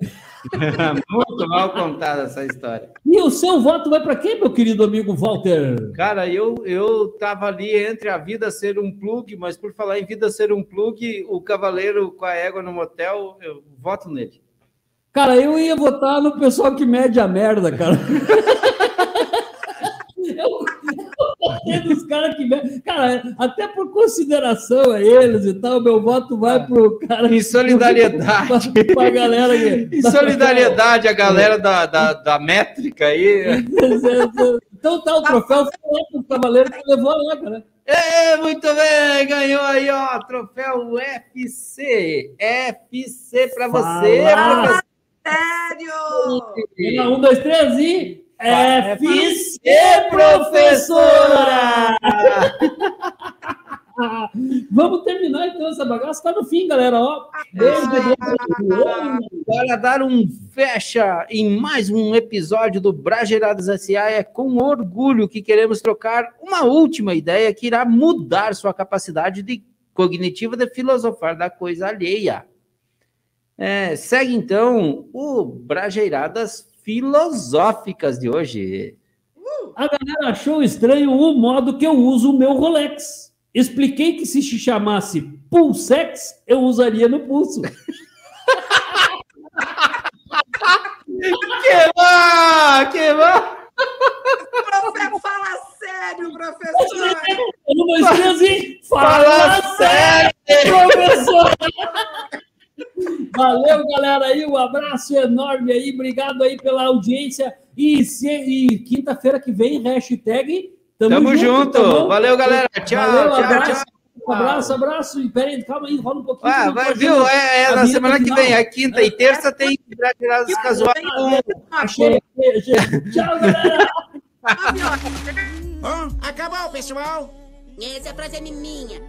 Muito 1.08 1.48
mal 1.48 1.70
contada 1.72 2.22
essa 2.22 2.44
história. 2.44 2.90
E 3.04 3.20
o 3.20 3.30
seu 3.30 3.60
voto 3.60 3.88
vai 3.88 4.02
para 4.02 4.16
quem, 4.16 4.38
meu 4.38 4.52
querido 4.52 4.84
amigo 4.84 5.14
Walter? 5.14 5.92
Cara, 5.92 6.28
eu, 6.28 6.56
eu 6.66 7.08
tava 7.18 7.46
ali 7.46 7.74
entre 7.74 8.10
a 8.10 8.18
vida 8.18 8.50
ser 8.50 8.78
um 8.78 8.92
plug, 8.92 9.34
mas 9.36 9.56
por 9.56 9.72
falar 9.72 9.98
em 9.98 10.04
vida 10.04 10.30
ser 10.30 10.52
um 10.52 10.62
plug, 10.62 11.26
o 11.28 11.40
cavaleiro 11.40 12.12
com 12.12 12.26
a 12.26 12.34
égua 12.34 12.62
no 12.62 12.72
motel, 12.72 13.38
eu 13.40 13.62
voto 13.78 14.10
nele. 14.10 14.42
Cara, 15.12 15.36
eu 15.36 15.58
ia 15.58 15.74
votar 15.74 16.20
no 16.20 16.38
pessoal 16.38 16.76
que 16.76 16.84
mede 16.84 17.18
a 17.18 17.26
merda, 17.26 17.72
cara. 17.72 17.98
Votei 21.54 21.80
nos 21.80 22.04
caras 22.06 22.36
que. 22.36 22.80
Cara, 22.80 23.22
até 23.38 23.68
por 23.68 23.92
consideração 23.92 24.92
a 24.92 25.00
eles 25.00 25.44
e 25.46 25.54
tal, 25.54 25.80
meu 25.80 26.00
voto 26.00 26.38
vai 26.38 26.64
pro 26.66 26.98
cara. 27.00 27.32
Em 27.34 27.42
solidariedade. 27.42 28.70
Pra, 28.72 28.84
pra 28.94 29.10
galera 29.10 29.56
que. 29.56 29.88
Em 29.96 30.02
solidariedade 30.02 31.08
a 31.08 31.12
galera 31.12 31.58
da, 31.58 31.86
da, 31.86 32.12
da 32.12 32.38
métrica 32.38 33.06
aí. 33.06 33.64
Então 34.80 34.98
tá, 35.02 35.14
o 35.14 35.22
troféu 35.22 35.66
foi 35.66 35.90
lá 35.92 36.00
pro 36.10 36.24
cavaleiro 36.24 36.70
que 36.72 36.80
levou 36.86 37.14
lá, 37.14 37.36
cara. 37.36 37.66
É, 37.84 38.36
muito 38.38 38.66
bem, 38.74 39.26
ganhou 39.26 39.60
aí, 39.60 39.90
ó, 39.90 40.18
troféu 40.20 40.86
UFC. 40.88 42.34
FC 42.38 43.48
pra 43.48 43.68
você, 43.68 44.22
Fala 44.22 44.62
professor. 44.62 44.82
Lá, 46.96 47.10
Um, 47.10 47.20
dois, 47.20 47.38
três 47.40 47.78
e. 47.78 48.19
FC, 48.40 49.60
professora! 50.08 51.96
Vamos 54.70 55.02
terminar 55.04 55.48
então 55.48 55.68
essa 55.68 55.84
bagaça. 55.84 56.22
Tá 56.22 56.32
no 56.32 56.44
fim, 56.44 56.66
galera. 56.66 56.98
Ó, 56.98 57.28
beijo. 57.52 57.82
Para 59.46 59.76
dar 59.76 60.02
um 60.02 60.26
fecha 60.52 61.26
em 61.28 61.58
mais 61.58 61.90
um 61.90 62.14
episódio 62.14 62.80
do 62.80 62.94
Brageiradas 62.94 63.68
S.A., 63.68 64.10
é 64.10 64.22
com 64.22 64.56
orgulho 64.56 65.28
que 65.28 65.42
queremos 65.42 65.82
trocar 65.82 66.34
uma 66.40 66.64
última 66.64 67.14
ideia 67.14 67.52
que 67.52 67.66
irá 67.66 67.84
mudar 67.84 68.54
sua 68.54 68.72
capacidade 68.72 69.42
de 69.42 69.62
cognitiva 69.92 70.56
de 70.56 70.66
filosofar 70.68 71.36
da 71.36 71.50
coisa 71.50 71.88
alheia. 71.88 72.46
É, 73.58 73.94
segue 73.96 74.34
então 74.34 75.10
o 75.12 75.44
Brageiradas 75.44 76.69
Filosóficas 76.90 78.18
de 78.18 78.28
hoje. 78.28 78.98
A 79.76 79.86
galera 79.86 80.30
achou 80.32 80.60
estranho 80.60 81.12
o 81.12 81.38
modo 81.38 81.78
que 81.78 81.86
eu 81.86 81.92
uso 81.92 82.30
o 82.30 82.36
meu 82.36 82.54
Rolex. 82.54 83.32
Expliquei 83.54 84.16
que 84.16 84.26
se 84.26 84.42
se 84.42 84.58
chamasse 84.58 85.22
Pulsex, 85.48 86.42
eu 86.48 86.58
usaria 86.62 87.08
no 87.08 87.20
pulso. 87.20 87.62
Que 87.62 87.70
bom! 91.94 92.90
Que 92.90 93.14
bom! 93.14 93.56
Profe, 94.50 95.20
fala 95.20 95.56
sério, 95.78 96.32
professor. 96.32 97.16
Eu 97.68 97.86
não 97.86 97.96
esqueço, 97.98 98.44
hein? 98.44 98.80
Fala 98.88 99.24
Fala 99.24 99.76
sério, 99.76 100.32
professor! 100.88 101.50
Valeu, 103.36 103.86
galera 103.86 104.26
aí, 104.26 104.44
um 104.46 104.56
abraço 104.56 105.16
enorme 105.16 105.72
aí, 105.72 105.92
obrigado 105.94 106.42
aí 106.42 106.56
pela 106.56 106.84
audiência. 106.84 107.54
E, 107.76 108.04
se- 108.04 108.26
e 108.28 108.78
quinta-feira 108.80 109.38
que 109.40 109.52
vem, 109.52 109.80
hashtag 109.82 110.70
Tamo 110.98 111.34
junto. 111.36 111.72
tá 111.72 111.82
bom? 111.82 112.08
Valeu, 112.08 112.36
galera. 112.36 112.68
Tchau, 112.84 112.98
Valeu, 113.10 113.30
tchau, 113.30 113.44
abraço, 113.44 113.84
tchau. 113.84 114.34
Abraço, 114.34 114.72
abraço. 114.74 115.20
E 115.20 115.30
peraí, 115.30 115.64
calma 115.64 115.88
aí, 115.88 115.96
rola 115.96 116.20
um 116.20 116.24
pouquinho. 116.24 116.52
Ah, 116.52 116.70
vai, 116.70 116.92
viu? 116.94 117.26
É, 117.26 117.62
é 117.62 117.74
na 117.74 117.86
semana 117.86 118.18
que 118.22 118.32
vem, 118.34 118.52
é 118.52 118.62
quinta 118.64 119.02
e 119.02 119.10
terça 119.10 119.50
tem 119.50 119.78
Brageiradas 119.96 120.54
Casuais 120.62 121.00
com 121.00 121.40
Achei. 121.70 122.20
Tchau, 123.12 123.40
galera. 123.40 123.88
Acabou, 126.22 126.70
pessoal. 126.70 127.32
Essa 127.80 128.14
frase 128.14 128.36
é 128.36 128.40
minha. 128.40 129.00